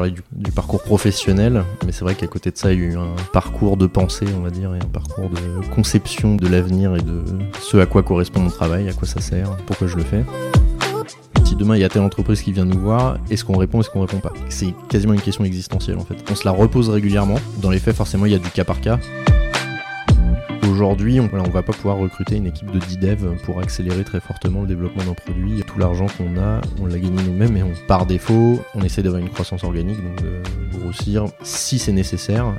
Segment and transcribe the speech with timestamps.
[0.00, 2.96] Du, du parcours professionnel, mais c'est vrai qu'à côté de ça, il y a eu
[2.96, 7.02] un parcours de pensée, on va dire, et un parcours de conception de l'avenir et
[7.02, 7.22] de
[7.60, 10.24] ce à quoi correspond mon travail, à quoi ça sert, pourquoi je le fais.
[11.44, 13.90] Si demain il y a telle entreprise qui vient nous voir, est-ce qu'on répond, est-ce
[13.90, 14.32] qu'on répond pas?
[14.48, 16.16] C'est quasiment une question existentielle en fait.
[16.30, 17.36] On se la repose régulièrement.
[17.60, 18.98] Dans les faits, forcément, il y a du cas par cas.
[20.80, 24.18] Aujourd'hui, on ne va pas pouvoir recruter une équipe de 10 devs pour accélérer très
[24.18, 25.62] fortement le développement d'un produit.
[25.66, 29.28] Tout l'argent qu'on a, on l'a gagné nous-mêmes et par défaut, on essaie d'avoir une
[29.28, 32.54] croissance organique, donc de grossir si c'est nécessaire.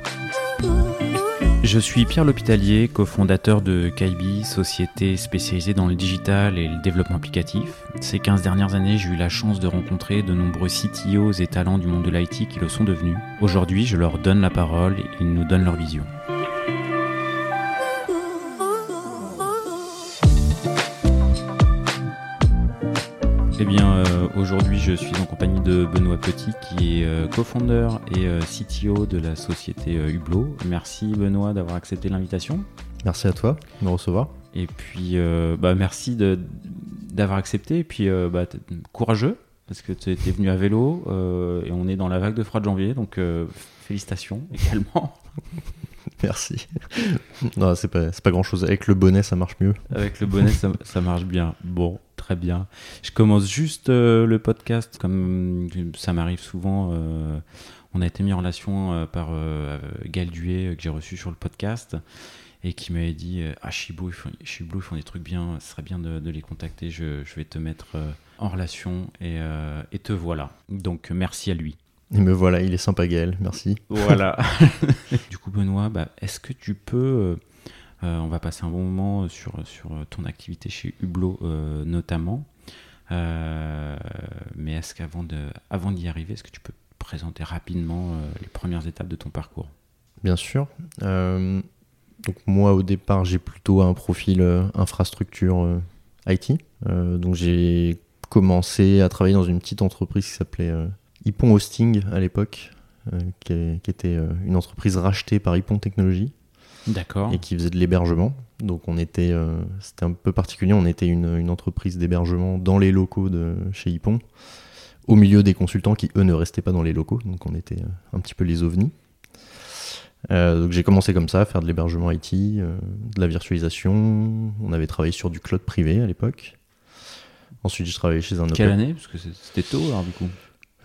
[1.64, 7.16] Je suis Pierre L'Hôpitalier, cofondateur de Kaibi, société spécialisée dans le digital et le développement
[7.16, 7.82] applicatif.
[8.00, 11.78] Ces 15 dernières années, j'ai eu la chance de rencontrer de nombreux CTOs et talents
[11.78, 13.16] du monde de l'IT qui le sont devenus.
[13.40, 16.04] Aujourd'hui, je leur donne la parole et ils nous donnent leur vision.
[23.62, 27.90] Eh bien, euh, aujourd'hui, je suis en compagnie de Benoît Petit, qui est euh, co-founder
[28.10, 30.56] et euh, CTO de la société euh, Hublot.
[30.66, 32.64] Merci Benoît d'avoir accepté l'invitation.
[33.04, 34.30] Merci à toi de me recevoir.
[34.56, 37.78] Et puis, euh, bah, merci d'avoir accepté.
[37.78, 38.46] Et puis, bah,
[38.90, 39.36] courageux,
[39.68, 41.04] parce que tu es venu à vélo
[41.64, 42.94] et on est dans la vague de froid de janvier.
[42.94, 43.16] Donc,
[43.86, 45.14] félicitations également.
[46.24, 46.66] Merci.
[47.56, 48.64] non, c'est pas, pas grand chose.
[48.64, 49.74] Avec le bonnet, ça marche mieux.
[49.94, 51.54] Avec le bonnet, ça, ça marche bien.
[51.62, 52.00] Bon,
[52.32, 52.66] très bien.
[53.02, 56.90] Je commence juste euh, le podcast, comme ça m'arrive souvent.
[56.92, 57.38] euh,
[57.94, 61.18] on a été mis en relation euh, par euh, Gaël Duet, euh, que j'ai reçu
[61.18, 61.96] sur le podcast,
[62.64, 65.72] et qui m'avait dit euh, Ah, Chibo, ils font, ils font des trucs bien, ce
[65.72, 66.88] serait bien de, de les contacter.
[66.88, 70.52] Je, je vais te mettre euh, en relation, et, euh, et te voilà.
[70.70, 71.76] Donc, merci à lui.
[72.14, 73.76] Et me voilà, il est sympa Gaël, merci.
[73.90, 74.38] Voilà.
[75.30, 77.36] du coup, Benoît, bah, est-ce que tu peux.
[78.02, 81.84] Euh, euh, on va passer un bon moment sur, sur ton activité chez Hublot euh,
[81.84, 82.44] notamment.
[83.10, 83.96] Euh,
[84.56, 89.08] mais est-ce qu'avant d'y arriver, est-ce que tu peux présenter rapidement euh, les premières étapes
[89.08, 89.68] de ton parcours?
[90.22, 90.68] Bien sûr.
[91.02, 91.60] Euh,
[92.46, 95.80] moi au départ j'ai plutôt un profil euh, infrastructure euh,
[96.26, 96.52] IT.
[96.88, 100.86] Euh, donc j'ai commencé à travailler dans une petite entreprise qui s'appelait euh,
[101.24, 102.70] Ipon Hosting à l'époque,
[103.12, 103.52] euh, qui,
[103.90, 106.32] était euh, une entreprise rachetée par Ipon Technologies
[106.86, 107.32] D'accord.
[107.32, 108.34] et qui faisait de l'hébergement.
[108.60, 112.78] Donc on était, euh, c'était un peu particulier, on était une, une entreprise d'hébergement dans
[112.78, 114.20] les locaux de chez Ipon,
[115.08, 117.80] au milieu des consultants qui eux ne restaient pas dans les locaux, donc on était
[117.80, 118.92] euh, un petit peu les ovnis.
[120.30, 122.76] Euh, donc j'ai commencé comme ça à faire de l'hébergement IT, euh,
[123.14, 124.52] de la virtualisation.
[124.62, 126.58] On avait travaillé sur du cloud privé à l'époque.
[127.64, 128.94] Ensuite j'ai travaillé chez un Quelle année?
[128.94, 130.28] Parce que c'était tôt, alors du coup.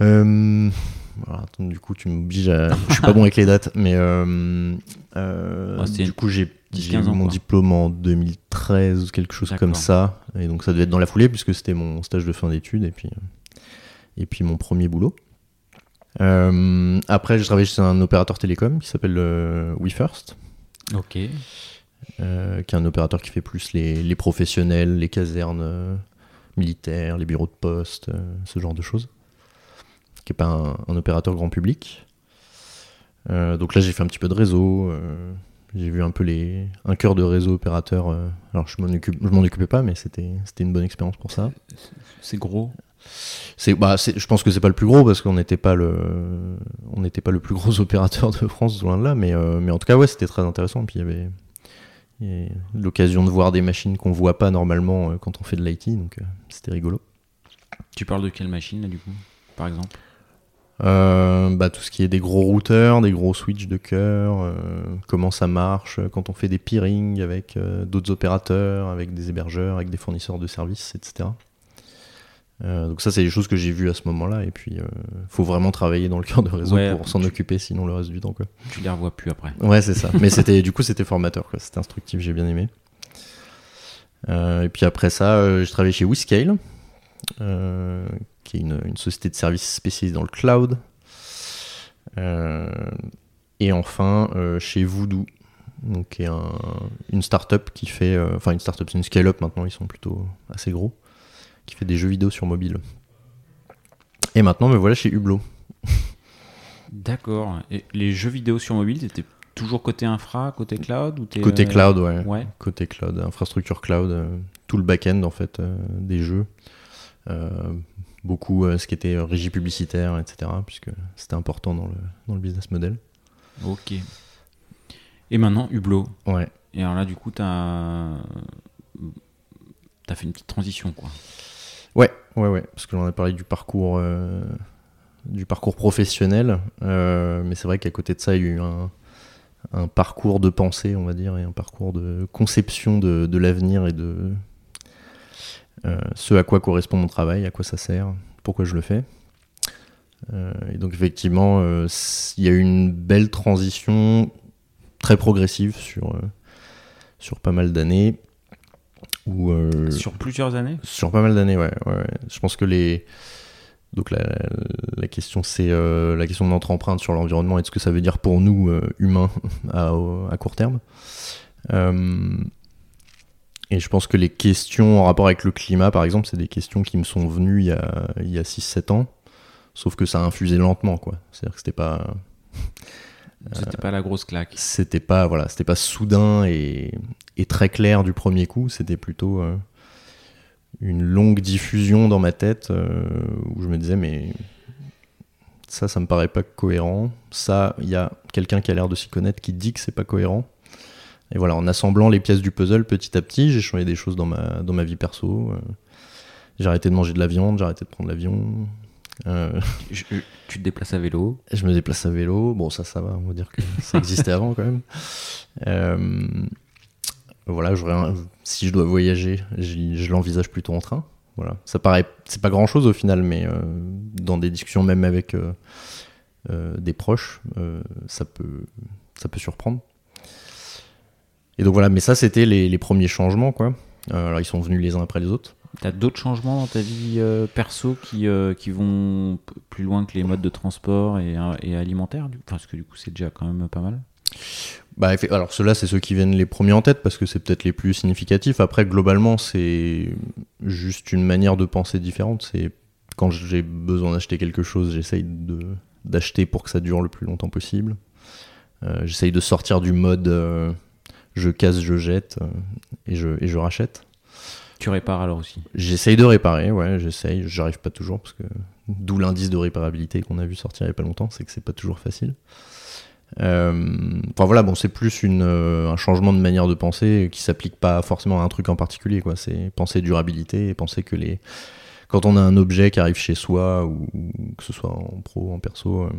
[0.01, 0.69] Euh,
[1.27, 2.69] attends, du coup, tu m'obliges à.
[2.89, 4.75] Je suis pas bon avec les dates, mais euh,
[5.15, 7.31] euh, Ouais, du coup, j'ai 10, j'ai 15 eu mon quoi.
[7.31, 11.05] diplôme en 2013 ou quelque chose comme ça, et donc ça devait être dans la
[11.05, 13.09] foulée puisque c'était mon stage de fin d'études et puis
[14.17, 15.15] et puis mon premier boulot.
[16.19, 19.17] Après, j'ai travaillé chez un opérateur télécom qui s'appelle
[19.79, 20.35] WeFirst,
[20.95, 21.17] Ok.
[22.19, 25.95] euh, qui est un opérateur qui fait plus les, les professionnels, les casernes euh,
[26.57, 29.09] militaires, les bureaux de poste, euh, ce genre de choses.
[30.27, 32.05] Qui n'est pas un, un opérateur grand public.
[33.29, 34.91] Euh, donc là, j'ai fait un petit peu de réseau.
[34.91, 35.31] euh,
[35.73, 38.09] j'ai vu un peu les, un cœur de réseau opérateur.
[38.09, 41.15] euh, alors, je m'en occupe, je m'en occupais pas, mais c'était, c'était une bonne expérience
[41.15, 41.49] pour ça.
[42.19, 42.73] C'est gros.
[43.55, 45.75] C'est, bah, c'est- je pense que c'est pas le plus gros parce qu'on n'était pas
[45.75, 46.57] le,
[46.91, 49.15] on n'était pas le plus gros opérateur de France, loin de là.
[49.15, 50.85] Mais, mais en tout cas, ouais, c'était très intéressant.
[50.85, 51.29] Puis il y avait,
[52.21, 55.87] avait l'occasion de voir des machines qu'on voit pas normalement quand on fait de l'IT,
[55.97, 56.17] donc
[56.49, 56.99] c'était rigolo.
[57.95, 59.11] Tu parles de quelle machine, là, du coup
[59.55, 59.97] Par exemple?
[60.83, 64.53] Euh, bah, tout ce qui est des gros routeurs, des gros switches de cœur, euh,
[65.07, 69.77] comment ça marche quand on fait des peerings avec euh, d'autres opérateurs, avec des hébergeurs,
[69.77, 71.29] avec des fournisseurs de services, etc.
[72.63, 74.43] Donc ça, c'est des choses que j'ai vues à ce moment-là.
[74.43, 74.83] Et puis, euh,
[75.29, 77.93] faut vraiment travailler dans le cœur de réseau Ouais, pour s'en tu- occuper, sinon le
[77.93, 78.47] reste du temps, quoi.
[78.71, 79.53] Tu les revois plus après.
[79.61, 80.09] Ouais, c'est ça.
[80.19, 81.45] Mais c'était, du coup, c'était formateur.
[81.59, 82.67] C'était instructif, j'ai bien aimé.
[84.27, 86.55] Et puis après ça, j'ai travaillé chez WeScale,
[87.37, 90.77] qui est une, une société de services spécialisée dans le cloud.
[92.17, 92.69] Euh,
[93.59, 95.25] et enfin, euh, chez Voodoo,
[95.83, 96.51] donc qui est un-
[97.11, 100.25] une startup qui fait, euh, enfin une startup, c'est une scale-up maintenant, ils sont plutôt
[100.49, 100.93] assez gros,
[101.65, 102.77] qui fait des jeux vidéo sur mobile.
[104.35, 105.41] Et maintenant, me voilà chez Hublot.
[106.91, 107.59] D'accord.
[107.69, 109.25] Et les jeux vidéo sur mobile, t'étais
[109.55, 112.23] toujours côté infra, côté cloud ou Côté euh, cloud, ouais.
[112.25, 112.47] Ouais.
[112.59, 114.37] côté cloud, infrastructure cloud, euh,
[114.67, 116.45] tout le back-end en fait euh, des jeux.
[117.29, 117.73] Euh,
[118.23, 120.51] beaucoup euh, ce qui était régie publicitaire, etc.
[120.65, 121.95] Puisque c'était important dans le,
[122.27, 122.97] dans le business model.
[123.65, 123.93] Ok.
[125.31, 126.07] Et maintenant, Hublot.
[126.25, 126.47] Ouais.
[126.73, 128.13] Et alors là, du coup, t'as
[130.09, 131.09] as fait une petite transition, quoi.
[131.95, 134.43] Ouais, ouais, ouais, parce que l'on a parlé du parcours, euh,
[135.25, 138.59] du parcours professionnel, euh, mais c'est vrai qu'à côté de ça, il y a eu
[138.59, 138.91] un,
[139.73, 143.87] un, parcours de pensée, on va dire, et un parcours de conception de, de l'avenir
[143.87, 144.31] et de
[146.15, 148.13] ce à quoi correspond mon travail, à quoi ça sert,
[148.43, 149.03] pourquoi je le fais.
[150.33, 151.87] Euh, et donc effectivement, euh,
[152.37, 154.31] il y a eu une belle transition
[154.99, 156.21] très progressive sur, euh,
[157.19, 158.19] sur pas mal d'années.
[159.25, 160.77] Où, euh, Sur plusieurs années?
[160.83, 162.07] sur pas mal d'années, ouais, ouais, ouais.
[162.29, 163.05] Je pense que les.
[163.93, 164.19] Donc la,
[164.97, 167.79] la question c'est euh, la question de notre empreinte sur l'environnement et de ce que
[167.79, 169.29] ça veut dire pour nous euh, humains
[169.73, 170.79] à court terme.
[173.71, 176.37] Euh, et je pense que les questions en rapport avec le climat, par exemple, c'est
[176.37, 179.07] des questions qui me sont venues il y a, il y a 6-7 ans.
[179.73, 181.19] Sauf que ça a infusé lentement, quoi.
[181.31, 182.15] C'est-à-dire que c'était pas,
[183.53, 184.53] C'était pas la grosse claque.
[184.55, 186.91] c'était pas, voilà, c'était pas soudain et,
[187.37, 188.69] et très clair du premier coup.
[188.69, 189.55] C'était plutôt euh,
[190.81, 193.07] une longue diffusion dans ma tête euh,
[193.55, 194.33] où je me disais, mais
[195.67, 197.11] ça, ça me paraît pas cohérent.
[197.31, 199.93] Ça, il y a quelqu'un qui a l'air de s'y connaître qui dit que c'est
[199.93, 200.45] pas cohérent.
[201.33, 204.15] Et voilà, en assemblant les pièces du puzzle petit à petit, j'ai changé des choses
[204.15, 205.51] dans ma, dans ma vie perso.
[205.51, 205.57] euh,
[206.59, 208.67] j'ai arrêté de manger de la viande, j'ai arrêté de prendre l'avion.
[209.27, 209.59] Euh,
[209.91, 210.03] Je-
[210.47, 211.37] tu te déplaces à vélo.
[211.51, 212.53] je me déplace à vélo.
[212.53, 214.81] Bon, ça, ça va, on va dire que ça existait avant quand même.
[215.67, 216.27] Euh,
[217.45, 221.03] voilà, un- si je dois voyager, je l'envisage plutôt en train.
[221.35, 223.51] Voilà, ça paraît, c'est pas grand chose au final, mais euh,
[224.21, 225.35] dans des discussions même avec
[226.49, 227.41] des proches,
[228.07, 228.63] ça peut,
[229.15, 229.81] ça peut surprendre.
[231.59, 233.73] Et donc voilà, mais ça c'était les, les premiers changements quoi.
[234.13, 235.55] Euh, alors ils sont venus les uns après les autres.
[235.81, 239.37] T'as d'autres changements dans ta vie euh, perso qui, euh, qui vont
[239.69, 242.95] plus loin que les modes de transport et, et alimentaires du- Parce que du coup,
[242.95, 243.99] c'est déjà quand même pas mal?
[244.97, 247.63] Bah, alors ceux-là, c'est ceux qui viennent les premiers en tête parce que c'est peut-être
[247.63, 248.59] les plus significatifs.
[248.59, 250.09] Après, globalement, c'est
[250.63, 252.47] juste une manière de penser différente.
[252.51, 252.71] C'est
[253.15, 255.59] quand j'ai besoin d'acheter quelque chose, j'essaye de
[256.05, 257.97] d'acheter pour que ça dure le plus longtemps possible.
[258.83, 260.71] Euh, j'essaye de sortir du mode euh,
[261.39, 262.47] je casse, je jette euh,
[263.07, 264.03] et, je, et je rachète.
[264.79, 265.61] Tu répares alors aussi?
[265.73, 267.43] J'essaye de réparer, ouais, j'essaye.
[267.47, 268.43] J'arrive pas toujours parce que
[268.87, 271.51] d'où l'indice de réparabilité qu'on a vu sortir il y a pas longtemps, c'est que
[271.51, 272.35] c'est pas toujours facile.
[273.41, 277.41] Euh, Enfin voilà, bon, c'est plus une, euh, un changement de manière de penser qui
[277.41, 279.35] s'applique pas forcément à un truc en particulier, quoi.
[279.35, 281.39] C'est penser durabilité et penser que les
[282.07, 285.21] quand on a un objet qui arrive chez soi ou, ou que ce soit en
[285.21, 286.09] pro, en perso, euh,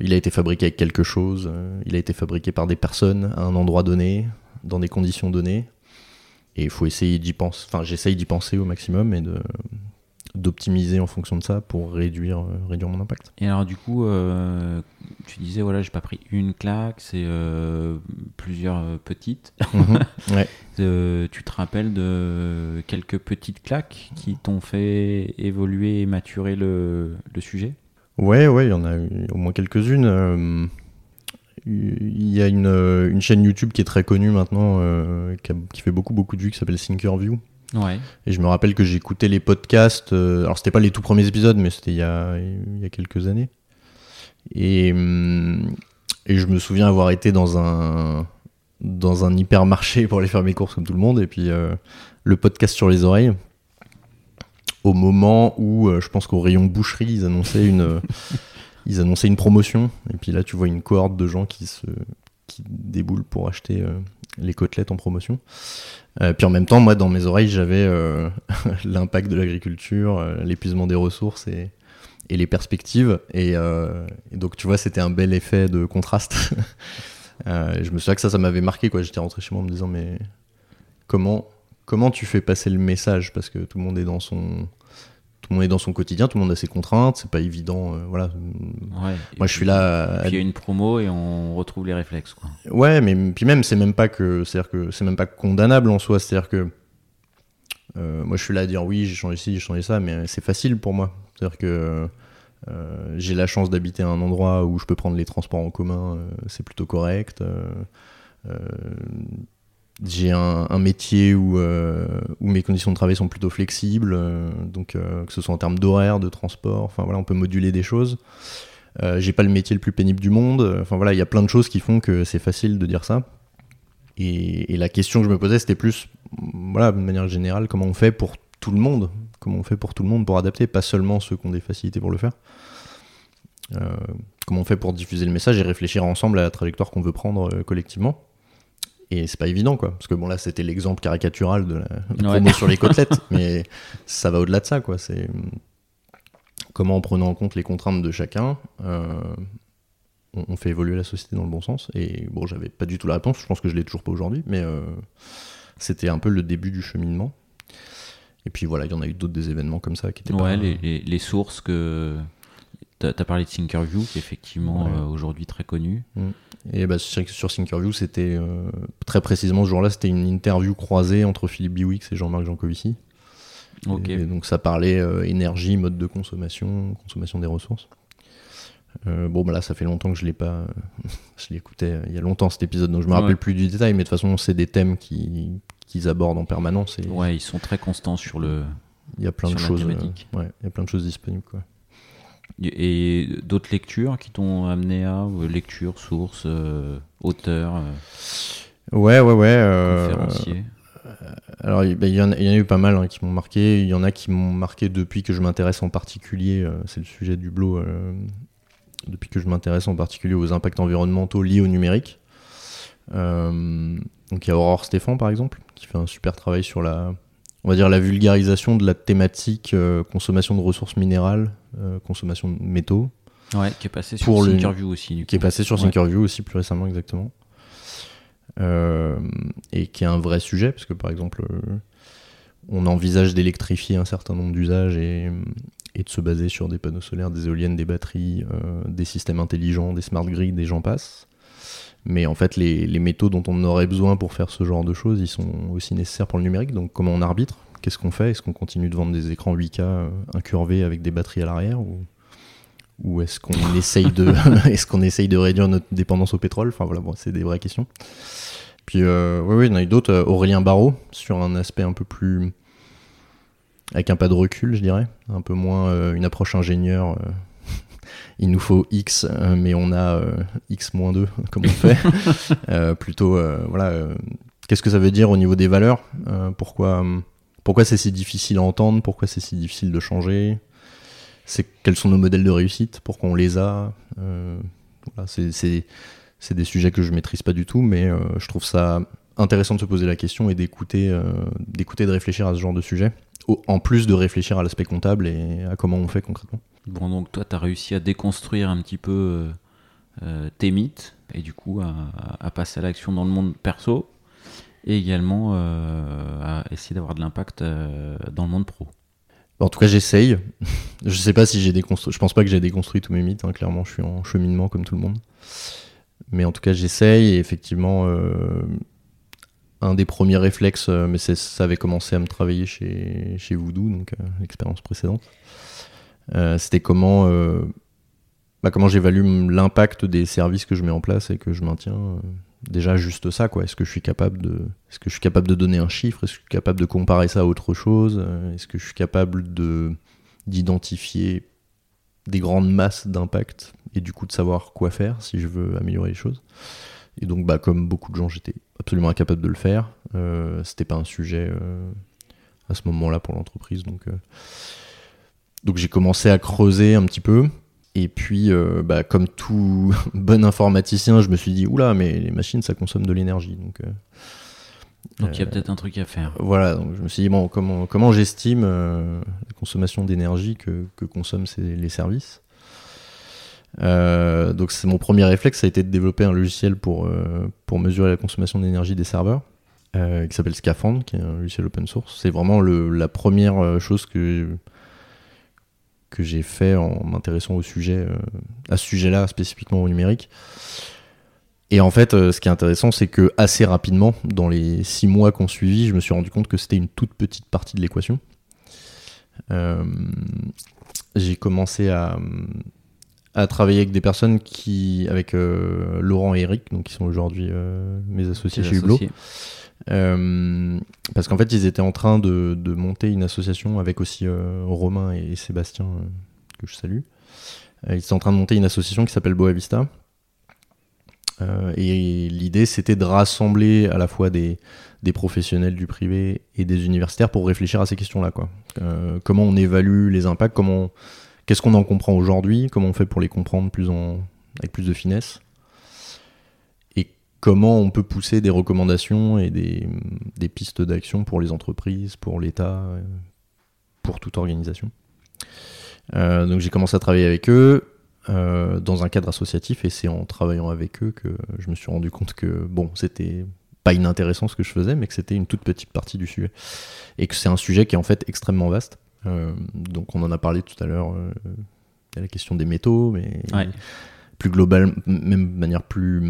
[0.00, 3.32] il a été fabriqué avec quelque chose, euh, il a été fabriqué par des personnes
[3.36, 4.28] à un endroit donné,
[4.64, 5.66] dans des conditions données.
[6.56, 7.66] Et il faut essayer d'y penser.
[7.68, 9.40] Enfin, j'essaye d'y penser au maximum et de
[10.34, 13.32] d'optimiser en fonction de ça pour réduire, euh, réduire mon impact.
[13.38, 14.80] Et alors, du coup, euh,
[15.26, 17.98] tu disais, voilà, j'ai pas pris une claque, c'est euh,
[18.36, 19.52] plusieurs euh, petites.
[20.30, 20.46] Ouais.
[20.80, 27.16] Euh, tu te rappelles de quelques petites claques qui t'ont fait évoluer et maturer le,
[27.34, 27.74] le sujet?
[28.18, 30.04] Ouais, ouais, il y en a eu au moins quelques-unes.
[30.04, 30.66] Euh,
[31.66, 35.52] Il y a une, euh, une chaîne YouTube qui est très connue maintenant, euh, qui,
[35.52, 37.38] a- qui fait beaucoup, beaucoup de vues, qui s'appelle Thinkerview.
[37.74, 37.98] Ouais.
[38.26, 40.12] Et je me rappelle que j'écoutais les podcasts.
[40.14, 42.88] alors, c'était pas les tout premiers épisodes, mais c'était il y a, il y a
[42.90, 43.50] quelques années.
[44.54, 45.74] Et, hum,
[46.26, 48.26] et je me souviens avoir été dans un,
[48.80, 51.20] dans un hypermarché pour aller faire mes courses comme tout le monde.
[51.20, 51.74] Et puis, euh,
[52.24, 53.32] le podcast sur les oreilles.
[54.84, 58.00] Au moment où, euh, je pense qu'au rayon boucherie, ils annonçaient une,
[58.86, 59.90] ils annonçaient une promotion.
[60.12, 61.86] Et puis là, tu vois une cohorte de gens qui se
[62.48, 63.90] qui déboulent pour acheter euh,
[64.38, 65.38] les côtelettes en promotion.
[66.22, 68.28] Euh, puis en même temps, moi, dans mes oreilles, j'avais euh,
[68.84, 71.70] l'impact de l'agriculture, euh, l'épuisement des ressources et,
[72.28, 73.20] et les perspectives.
[73.32, 76.52] Et, euh, et donc, tu vois, c'était un bel effet de contraste.
[77.46, 78.90] Euh, je me souviens que ça, ça m'avait marqué.
[78.90, 79.00] quoi.
[79.00, 80.18] J'étais rentré chez moi en me disant, mais
[81.06, 81.46] comment,
[81.88, 84.68] comment tu fais passer le message Parce que tout le monde est dans son...
[85.40, 87.40] Tout le monde est dans son quotidien, tout le monde a ses contraintes, c'est pas
[87.40, 87.94] évident.
[87.94, 88.24] euh, voilà.
[88.26, 89.14] ouais.
[89.38, 90.24] Moi, je suis là.
[90.26, 92.34] il y a une promo et on retrouve les réflexes.
[92.34, 92.50] Quoi.
[92.70, 95.98] Ouais, mais puis même, c'est même pas que, c'est-à-dire que c'est même pas condamnable en
[95.98, 96.18] soi.
[96.18, 96.68] C'est-à-dire que
[97.96, 100.26] euh, moi, je suis là à dire oui, j'ai changé ci, j'ai changé ça, mais
[100.26, 101.14] c'est facile pour moi.
[101.38, 102.08] C'est-à-dire que
[102.68, 105.70] euh, j'ai la chance d'habiter à un endroit où je peux prendre les transports en
[105.70, 106.18] commun,
[106.48, 107.42] c'est plutôt correct.
[110.04, 112.06] J'ai un, métier où, euh,
[112.40, 115.58] où mes conditions de travail sont plutôt flexibles, euh, donc euh, que ce soit en
[115.58, 118.18] termes d'horaire, de transport, enfin voilà, on peut moduler des choses.
[119.18, 120.76] J'ai pas le métier le plus pénible du monde.
[120.80, 123.04] Enfin voilà, il y a plein de choses qui font que c'est facile de dire
[123.04, 123.22] ça.
[124.16, 127.94] Et, la question que je me posais, c'était plus, voilà, de manière générale, comment on
[127.94, 130.82] fait pour tout le monde Comment on fait pour tout le monde pour adapter, pas
[130.82, 132.32] seulement ceux qui ont des facilités pour le faire.
[134.48, 137.12] Comment on fait pour diffuser le message et réfléchir ensemble à la trajectoire qu'on veut
[137.12, 138.27] prendre collectivement
[139.10, 139.92] Et c'est pas évident, quoi.
[139.92, 141.86] Parce que bon, là, c'était l'exemple caricatural de la
[142.18, 143.64] promo sur les côtelettes, mais
[144.06, 144.98] ça va au-delà de ça, quoi.
[144.98, 145.28] C'est
[146.74, 149.20] comment, en prenant en compte les contraintes de chacun, euh,
[150.34, 151.90] on, on fait évoluer la société dans le bon sens.
[151.94, 154.12] Et bon, j'avais pas du tout la réponse, je pense que je l'ai toujours pas
[154.12, 154.82] aujourd'hui, mais euh,
[155.78, 157.32] c'était un peu le début du cheminement.
[158.46, 160.32] Et puis voilà, il y en a eu d'autres des événements comme ça qui étaient
[160.34, 160.56] Ouais, pas...
[160.56, 162.16] les, les- les sources que.
[163.00, 164.90] Tu as, parlé de Thinkerview, qui est effectivement Ouais.
[164.92, 166.02] euh, aujourd'hui très connu.
[166.72, 168.70] Et bah, sur, sur Thinkerview, c'était euh,
[169.06, 172.96] très précisément ce jour-là, c'était une interview croisée entre Philippe Biwix et Jean-Marc Jancovici.
[173.86, 174.08] Ok.
[174.08, 177.88] Et, donc ça parlait euh, énergie, mode de consommation, consommation des ressources.
[179.06, 180.66] Euh, bon, bah là, ça fait longtemps que je l'ai pas.
[181.36, 183.20] je l'écoutais il y a longtemps cet épisode, donc je me Ouais.
[183.20, 186.44] rappelle plus du détail, mais de toute façon, c'est des thèmes qui qu'ils abordent en
[186.44, 188.64] permanence et Ouais, ils sont très constants sur le.
[189.16, 189.84] il y a plein de choses.
[189.84, 189.96] ouais,
[190.34, 191.44] il y a plein de choses disponibles.
[191.48, 191.62] Quoi.
[192.62, 199.32] Et d'autres lectures qui t'ont amené à euh, lecture, source, euh, auteur, euh, Ouais, ouais,
[199.32, 199.46] ouais.
[199.48, 200.64] euh, conférencier.
[201.60, 203.06] Alors, il ben, il y, en a- il y en a eu pas mal hein,
[203.06, 203.80] qui m'ont marqué.
[203.82, 207.00] Il y en a qui m'ont marqué depuis que je m'intéresse en particulier, euh, c'est
[207.00, 208.12] le sujet du blog, euh,
[209.06, 212.18] depuis que je m'intéresse en particulier aux impacts environnementaux liés au numérique.
[213.14, 213.98] Euh,
[214.30, 217.14] donc il y a Aurore Stéphane par exemple, qui fait un super travail sur la,
[217.68, 222.48] on va dire la vulgarisation de la thématique euh, consommation de ressources minérales, euh, consommation
[222.50, 223.10] de métaux,
[223.54, 225.16] Ouais, qui est passé sur pour le- Thinkerview aussi.
[225.16, 225.82] Du qui est passé sur Ouais.
[225.82, 227.30] Thinkerview aussi plus récemment exactement.
[228.58, 229.18] Euh,
[229.70, 231.44] et qui est un vrai sujet, parce que par exemple,
[232.70, 235.30] on envisage d'électrifier un certain nombre d'usages et,
[235.94, 238.44] et de se baser sur des panneaux solaires, des éoliennes, des batteries,
[238.86, 241.27] des systèmes intelligents, des smart grids, des gens passent.
[242.04, 244.94] Mais en fait, les, les métaux dont on aurait besoin pour faire ce genre de
[244.94, 246.72] choses, ils sont aussi nécessaires pour le numérique.
[246.72, 247.56] Donc comment on arbitre?
[247.82, 248.30] Qu'est-ce qu'on fait?
[248.30, 251.80] Est-ce qu'on continue de vendre des écrans 8K euh, incurvés avec des batteries à l'arrière?
[251.80, 252.04] Ou,
[253.04, 254.32] ou est-ce qu'on essaye de
[254.68, 256.68] est-ce qu'on essaye de réduire notre dépendance au pétrole?
[256.68, 257.86] Enfin voilà, bon, c'est des vraies questions.
[258.86, 260.12] Puis euh, oui, oui, il y en a eu d'autres.
[260.12, 262.52] Euh, Aurélien Barraud sur un aspect un peu plus
[263.94, 267.18] avec un pas de recul, je dirais, un peu moins euh, une approche ingénieure.
[267.24, 267.30] euh,
[268.38, 270.32] il nous faut X, euh, mais on a euh,
[270.70, 271.96] X moins 2, comme on fait.
[272.70, 273.92] Euh, plutôt, voilà,
[274.66, 276.02] qu'est-ce que ça veut dire au niveau des valeurs
[276.56, 277.04] Pourquoi,
[277.68, 280.58] pourquoi c'est si difficile à entendre Pourquoi c'est si difficile de changer
[281.44, 284.58] C'est quels sont nos modèles de réussite Pourquoi on les a Euh,
[285.14, 289.02] voilà, c'est, des sujets que je maîtrise pas du tout, mais euh, je trouve ça
[289.36, 291.22] intéressant de se poser la question et d'écouter, euh,
[291.66, 293.12] d'écouter, de réfléchir à ce genre de sujet,
[293.66, 296.60] en plus de réfléchir à l'aspect comptable et à comment on fait concrètement.
[296.88, 299.52] Bon, donc toi, tu as réussi à déconstruire un petit peu euh,
[300.22, 304.10] euh, tes mythes et du coup à, passer à l'action dans le monde perso
[304.84, 308.88] et également euh, à essayer d'avoir de l'impact dans le monde pro.
[309.60, 310.38] En tout cas, j'essaye.
[311.04, 312.12] Je sais pas si j'ai déconstruit.
[312.12, 313.44] Je pense pas que j'ai déconstruit tous mes mythes.
[313.44, 313.52] hein.
[313.52, 315.18] Clairement, je suis en cheminement comme tout le monde.
[316.30, 317.34] Mais en tout cas, j'essaye.
[317.34, 318.08] Et effectivement,
[319.80, 324.12] un des premiers réflexes, mais ça avait commencé à me travailler chez, chez Voodoo, donc
[324.40, 325.22] l'expérience précédente.
[326.34, 327.62] Euh, C'était comment, euh,
[328.62, 331.94] bah, j'évalue l'impact des services que je mets en place et que je maintiens.
[331.94, 332.18] euh,
[332.68, 333.64] déjà juste ça, quoi.
[333.64, 336.24] Est-ce que je suis capable de, donner un chiffre?
[336.24, 338.24] Est-ce que je suis capable de comparer ça à autre chose?
[338.54, 339.94] Est-ce que je suis capable de
[340.46, 341.46] d'identifier
[342.26, 346.08] des grandes masses d'impact et du coup de savoir quoi faire si je veux améliorer
[346.08, 346.42] les choses?
[347.20, 349.90] Et donc, bah, comme beaucoup de gens, j'étais absolument incapable de le faire.
[350.64, 351.52] C'était pas un sujet
[352.68, 354.02] à ce moment-là pour l'entreprise, donc.
[355.64, 357.48] Donc j'ai commencé à creuser un petit peu.
[357.94, 362.30] Et puis, euh, bah, comme tout bon informaticien, je me suis dit, oula, mais les
[362.30, 363.56] machines, ça consomme de l'énergie.
[363.56, 363.86] Donc, euh,
[365.18, 366.32] Donc il y a Euh, peut-être un truc à faire.
[366.38, 371.04] voilà, donc je me suis dit, bon, comment, comment j'estime la consommation d'énergie que, que
[371.06, 372.40] consomment ces- les services?
[373.80, 377.08] Donc, c'est mon premier réflexe, ça a été de développer un logiciel pour,
[377.66, 379.42] pour mesurer la consommation d'énergie des serveurs,
[379.94, 382.18] qui s'appelle Scaphandre, qui est un logiciel open source.
[382.20, 384.48] C'est vraiment le, la première chose que,
[386.10, 388.16] que j'ai fait en m'intéressant au sujet, euh,
[388.68, 390.28] à ce sujet-là, spécifiquement au numérique.
[391.70, 395.06] Et en fait, euh, ce qui est intéressant, c'est que assez rapidement, dans les six
[395.06, 397.82] mois qu'on suivi, je me suis rendu compte que c'était une toute petite partie de
[397.82, 398.18] l'équation.
[399.50, 399.84] Euh,
[401.14, 402.18] j'ai commencé à,
[403.34, 407.48] à travailler avec des personnes qui, avec euh, Laurent et Eric, donc qui sont aujourd'hui
[407.50, 408.94] euh, mes associés chez Hublot.
[408.96, 409.10] associés.
[409.90, 410.78] Euh,
[411.14, 415.12] parce qu'en fait, ils étaient en train de, monter une association avec aussi euh, Romain
[415.12, 416.06] et Sébastien, euh,
[416.58, 417.00] que je salue.
[417.88, 419.88] Ils étaient en train de monter une association qui s'appelle Boavista.
[421.76, 424.58] Et l'idée, c'était de rassembler à la fois des,
[425.04, 428.32] des professionnels du privé et des universitaires pour réfléchir à ces questions-là.
[428.32, 428.48] Quoi.
[429.22, 430.58] Comment on évalue les impacts
[431.46, 434.18] Qu'est-ce qu'on en comprend aujourd'hui Comment on fait pour les comprendre plus en,
[434.58, 435.38] avec plus de finesse
[437.40, 439.88] comment on peut pousser des recommandations et des,
[440.36, 443.00] des pistes d'action pour les entreprises, pour l'État, euh,
[444.02, 444.90] pour toute organisation.
[446.14, 447.84] Euh, donc j'ai commencé à travailler avec eux
[448.28, 451.90] euh, dans un cadre associatif et c'est en travaillant avec eux que je me suis
[451.90, 453.44] rendu compte que bon, c'était
[453.84, 456.50] pas inintéressant ce que je faisais, mais que c'était une toute petite partie du sujet
[457.18, 458.98] et que c'est un sujet qui est en fait extrêmement vaste.
[459.74, 461.14] donc on en a parlé tout à l'heure.
[461.14, 463.42] Il y a la question des métaux, mais
[464.38, 466.22] plus global, même de manière plus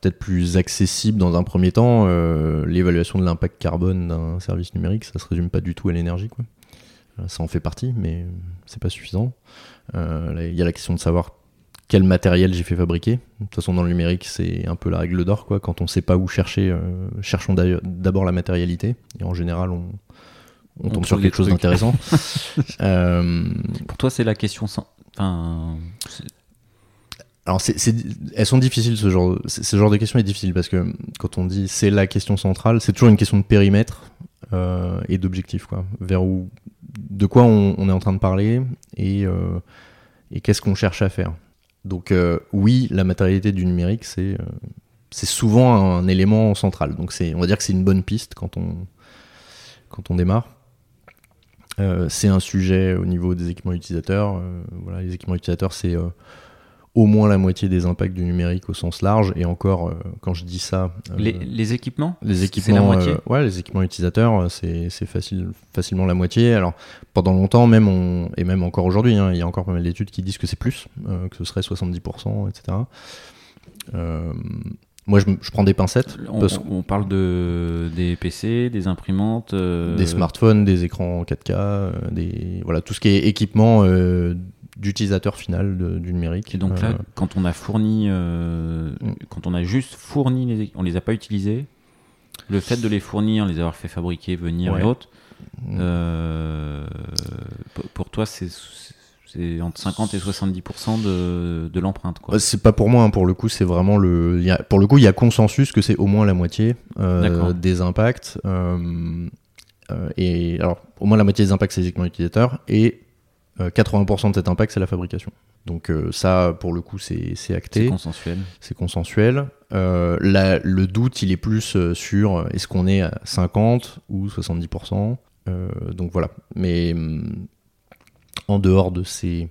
[0.00, 5.04] peut-être plus accessible dans un premier temps, euh, l'évaluation de l'impact carbone d'un service numérique,
[5.04, 6.28] ça se résume pas du tout à l'énergie.
[6.28, 6.44] Quoi.
[7.18, 8.26] Euh, ça en fait partie, mais
[8.66, 9.32] c'est pas suffisant.
[9.94, 11.32] Euh, il y a la question de savoir
[11.88, 13.12] quel matériel j'ai fait fabriquer.
[13.40, 15.46] De toute façon, dans le numérique, c'est un peu la règle d'or.
[15.46, 15.60] Quoi.
[15.60, 16.76] Quand on sait pas où chercher,
[17.22, 18.96] cherchons d'abord la matérialité.
[19.20, 19.84] Et en général, on,
[20.82, 21.92] on, tombe sur quelque chose d'intéressant.
[23.86, 24.88] Pour toi, c'est la question sans.
[25.14, 25.76] Enfin,
[27.46, 27.62] alors,
[28.34, 30.84] elles sont difficiles, ce genre, ce genre de question est difficile parce que
[31.20, 34.10] quand on dit c'est la question centrale, c'est toujours une question de périmètre
[34.52, 35.84] euh, et d'objectif, quoi.
[36.00, 36.50] Vers où,
[36.98, 38.62] de quoi on, est en train de parler
[38.96, 39.60] et, euh,
[40.32, 41.34] et qu'est-ce qu'on cherche à faire.
[41.84, 44.36] Donc, euh, oui, la matérialité du numérique, c'est
[45.12, 46.96] c'est souvent un élément central.
[46.96, 48.86] Donc, on va dire que c'est une bonne piste quand on,
[49.88, 50.48] quand on démarre.
[52.08, 54.42] c'est un sujet au niveau des équipements utilisateurs.
[54.72, 55.94] voilà, les équipements utilisateurs, c'est
[56.96, 59.32] au moins la moitié des impacts du numérique au sens large.
[59.36, 63.12] Et encore, euh, quand je dis ça, euh, les, équipements, les équipements, la moitié.
[63.12, 66.54] Euh, ouais, les équipements utilisateurs, c'est facile, facilement la moitié.
[66.54, 66.72] Alors
[67.12, 69.82] pendant longtemps, même on, et même encore aujourd'hui, hein, il y a encore pas mal
[69.82, 70.88] d'études qui disent que c'est plus,
[71.30, 72.78] que ce serait 70%, etc.
[75.08, 76.16] Moi, je, je, prends des pincettes.
[76.28, 79.54] On, parle de, des PC, des imprimantes.
[79.54, 83.84] Des smartphones, des écrans 4K, des, voilà, tout ce qui est équipement
[84.76, 86.54] d'utilisateur final du numérique.
[86.54, 89.14] Et donc là, euh, quand on a fourni, euh, mm.
[89.28, 91.66] quand on a juste fourni, les, on les a pas utilisés,
[92.48, 95.08] le fait de les fournir, les avoir fait fabriquer, venir et autres,
[95.62, 95.78] mm.
[95.80, 96.86] euh,
[97.94, 98.50] pour toi, c'est
[99.60, 102.18] entre 50 et 70% de, de l'empreinte.
[102.38, 104.42] C'est pas pour moi, hein, pour le coup, c'est vraiment le.
[104.68, 106.76] pour le coup, il y a consensus que c'est au moins la moitié
[107.54, 108.38] des impacts.
[110.16, 112.60] et alors, au moins la moitié des impacts, c'est les équipements utilisateurs.
[112.68, 113.05] Et
[113.58, 115.32] 80% euh, de cet impact, c'est la fabrication.
[115.64, 117.84] Donc euh, ça, pour le coup, c'est acté.
[117.84, 118.38] C'est consensuel.
[118.60, 119.46] C'est consensuel.
[119.72, 125.16] Euh, le doute, il est plus sur est-ce qu'on est à 50 ou 70%.
[125.92, 126.30] donc voilà.
[126.54, 127.46] Mais mm,
[128.48, 129.48] en dehors de ces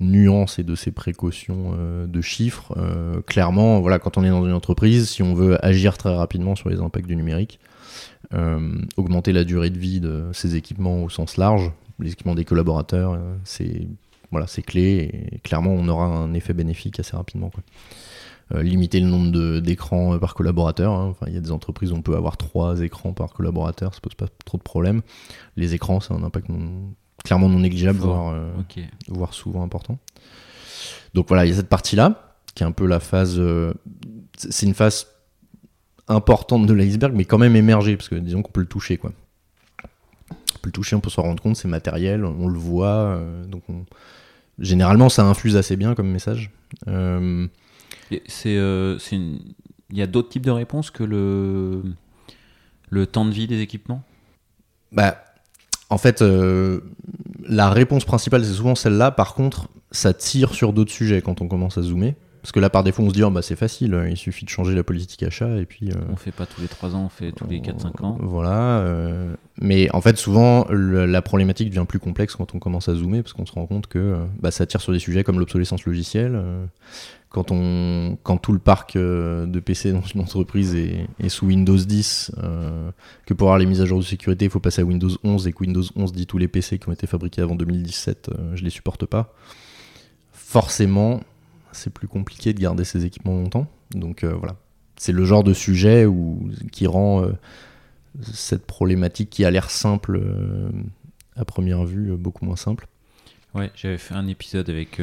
[0.00, 2.72] nuances et de ces précautions de chiffres,
[3.26, 6.68] clairement, voilà, quand on est dans une entreprise, si on veut agir très rapidement sur
[6.68, 7.58] les impacts du numérique,
[8.96, 13.14] augmenter la durée de vie de ces équipements au sens large, les équipements des collaborateurs,
[13.14, 13.88] euh, c'est
[14.30, 17.50] voilà, c'est clé et clairement on aura un effet bénéfique assez rapidement.
[18.54, 20.92] Euh, limiter le nombre d'écrans euh, par collaborateur.
[20.92, 21.08] Hein.
[21.10, 24.00] Enfin, il y a des entreprises où on peut avoir trois écrans par collaborateur, ça
[24.00, 25.02] pose pas trop de problèmes.
[25.56, 26.48] Les écrans, c'est un impact
[27.24, 29.98] clairement non négligeable, voire, souvent important.
[31.14, 33.40] Donc voilà, il y a cette partie-là, qui est un peu la phase.
[34.36, 35.08] c'est une phase
[36.06, 38.96] importante de l'iceberg, mais quand même émergée, parce que disons qu'on peut le toucher.
[38.96, 39.12] Quoi
[40.30, 42.86] on peut le toucher, on peut se rendre compte, c'est matériel, on le voit.
[42.86, 43.62] Euh, donc
[44.58, 46.50] généralement, ça infuse assez bien comme message.
[46.86, 47.46] Euh,
[48.26, 51.82] c'est, euh, il y a d'autres types de réponses que le
[52.90, 54.02] le temps de vie des équipements?
[54.92, 55.22] Bah,
[55.90, 56.24] en fait,
[57.44, 59.10] la réponse principale, c'est souvent celle-là.
[59.10, 62.14] Par contre, ça tire sur d'autres sujets quand on commence à zoomer.
[62.48, 64.50] Parce que là, par défaut, on se dit, oh, bah, c'est facile, il suffit de
[64.50, 65.90] changer la politique achat et puis.
[65.90, 68.16] Euh, on fait pas tous les 3 ans, on fait tous les 4-5 ans.
[68.22, 68.78] Voilà.
[68.78, 73.22] Euh, mais en fait, souvent, la problématique devient plus complexe quand on commence à zoomer,
[73.22, 75.84] parce qu'on se rend compte que euh, bah, ça tire sur des sujets comme l'obsolescence
[75.84, 76.42] logicielle.
[77.28, 82.32] quand, on, quand tout le parc de PC dans une entreprise est, sous Windows 10,
[83.26, 85.48] que pour avoir les mises à jour de sécurité, il faut passer à Windows 11
[85.48, 88.64] et que Windows 11 dit tous les PC qui ont été fabriqués avant 2017, je
[88.64, 89.34] les supporte pas.
[90.32, 91.20] Forcément,
[91.72, 93.66] c'est plus compliqué de garder ces équipements longtemps.
[93.94, 94.56] Donc euh, voilà,
[94.96, 97.32] c'est le genre de sujet où, qui rend euh,
[98.32, 100.70] cette problématique qui a l'air simple euh,
[101.36, 102.86] à première vue beaucoup moins simple.
[103.54, 105.00] Ouais, j'avais fait un épisode avec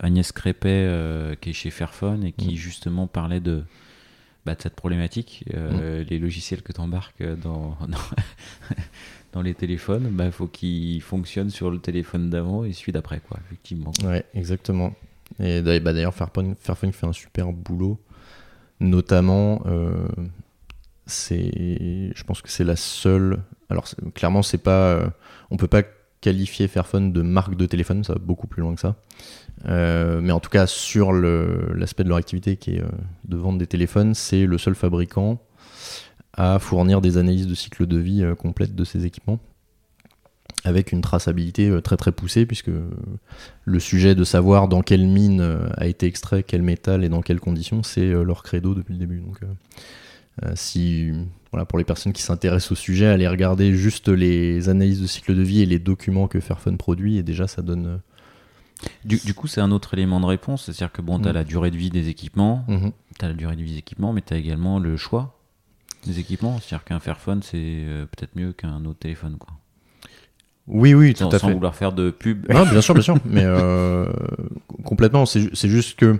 [0.00, 2.56] Agnès Crépet qui est chez Fairphone et qui mm.
[2.56, 3.64] justement parlait de,
[4.46, 5.44] bah, de cette problématique.
[5.52, 6.02] Mm.
[6.08, 7.76] Les logiciels que tu embarques dans,
[9.32, 13.20] dans, les téléphones, il bah, faut qu'ils fonctionnent sur le téléphone d'avant et celui d'après,
[13.28, 13.92] quoi, effectivement.
[14.04, 14.94] Ouais, exactement.
[15.38, 18.00] Et bah, d'ailleurs, Fairphone, fait un super boulot.
[18.80, 20.08] Notamment, euh,
[21.06, 23.42] c'est, je pense que c'est la seule.
[23.68, 25.06] Alors clairement, c'est pas, euh,
[25.50, 25.82] on peut pas
[26.20, 28.96] qualifier Fairphone de marque de téléphone, ça va beaucoup plus loin que ça.
[29.66, 32.82] Euh, mais en tout cas, sur l'aspect de leur activité qui est
[33.24, 35.40] de vendre des téléphones, c'est le seul fabricant
[36.32, 39.40] à fournir des analyses de cycle de vie complètes de ces équipements
[40.64, 42.70] avec une traçabilité très très poussée puisque
[43.64, 47.40] le sujet de savoir dans quelle mine a été extrait quel métal et dans quelles
[47.40, 49.40] conditions c'est leur credo depuis le début donc
[50.54, 51.10] si
[51.50, 55.34] voilà pour les personnes qui s'intéressent au sujet allez regarder juste les analyses de cycle
[55.34, 58.00] de vie et les documents que Fairphone produit et déjà ça donne
[59.04, 60.64] du, coup, c'est un autre élément de réponse.
[60.64, 61.34] C'est-à-dire que bon, tu as mm.
[61.34, 62.92] la durée de vie des équipements, mm-hmm.
[63.18, 65.38] tu as la durée de vie des équipements, mais tu as également le choix
[66.06, 66.58] des équipements.
[66.58, 69.36] C'est-à-dire qu'un Fairphone, c'est euh, peut-être mieux qu'un autre téléphone.
[69.38, 69.54] Quoi.
[70.70, 72.50] Oui, oui, tout sans, à sans vouloir faire de pub.
[72.50, 73.16] Non, bien sûr, bien sûr.
[73.24, 74.06] mais euh,
[74.84, 75.26] complètement.
[75.26, 76.18] C'est juste que,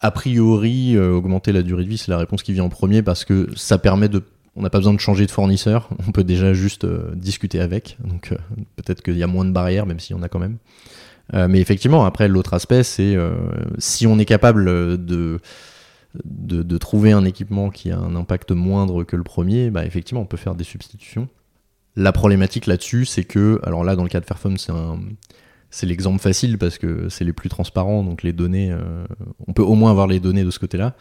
[0.00, 3.02] a priori, euh, augmenter la durée de vie, c'est la réponse qui vient en premier
[3.02, 4.22] parce que ça permet de
[4.58, 7.98] on n'a pas besoin de changer de fournisseur, on peut déjà juste discuter avec.
[8.02, 8.32] Donc
[8.76, 10.56] peut-être qu'il y a moins de barrières, même s'il y en a quand même.
[11.34, 13.34] Euh, mais effectivement, après, l'autre aspect, c'est euh,
[13.78, 14.64] si on est capable
[15.04, 15.40] de,
[16.24, 20.26] de, trouver un équipement qui a un impact moindre que le premier, bah, effectivement, on
[20.26, 21.28] peut faire des substitutions.
[21.96, 25.00] La problématique là-dessus, c'est que, alors là, dans le cas de Fairphone, c'est un,
[25.70, 29.06] c'est l'exemple facile parce que c'est les plus transparents, donc les données, euh,
[29.48, 30.94] on peut au moins avoir les données de ce côté-là.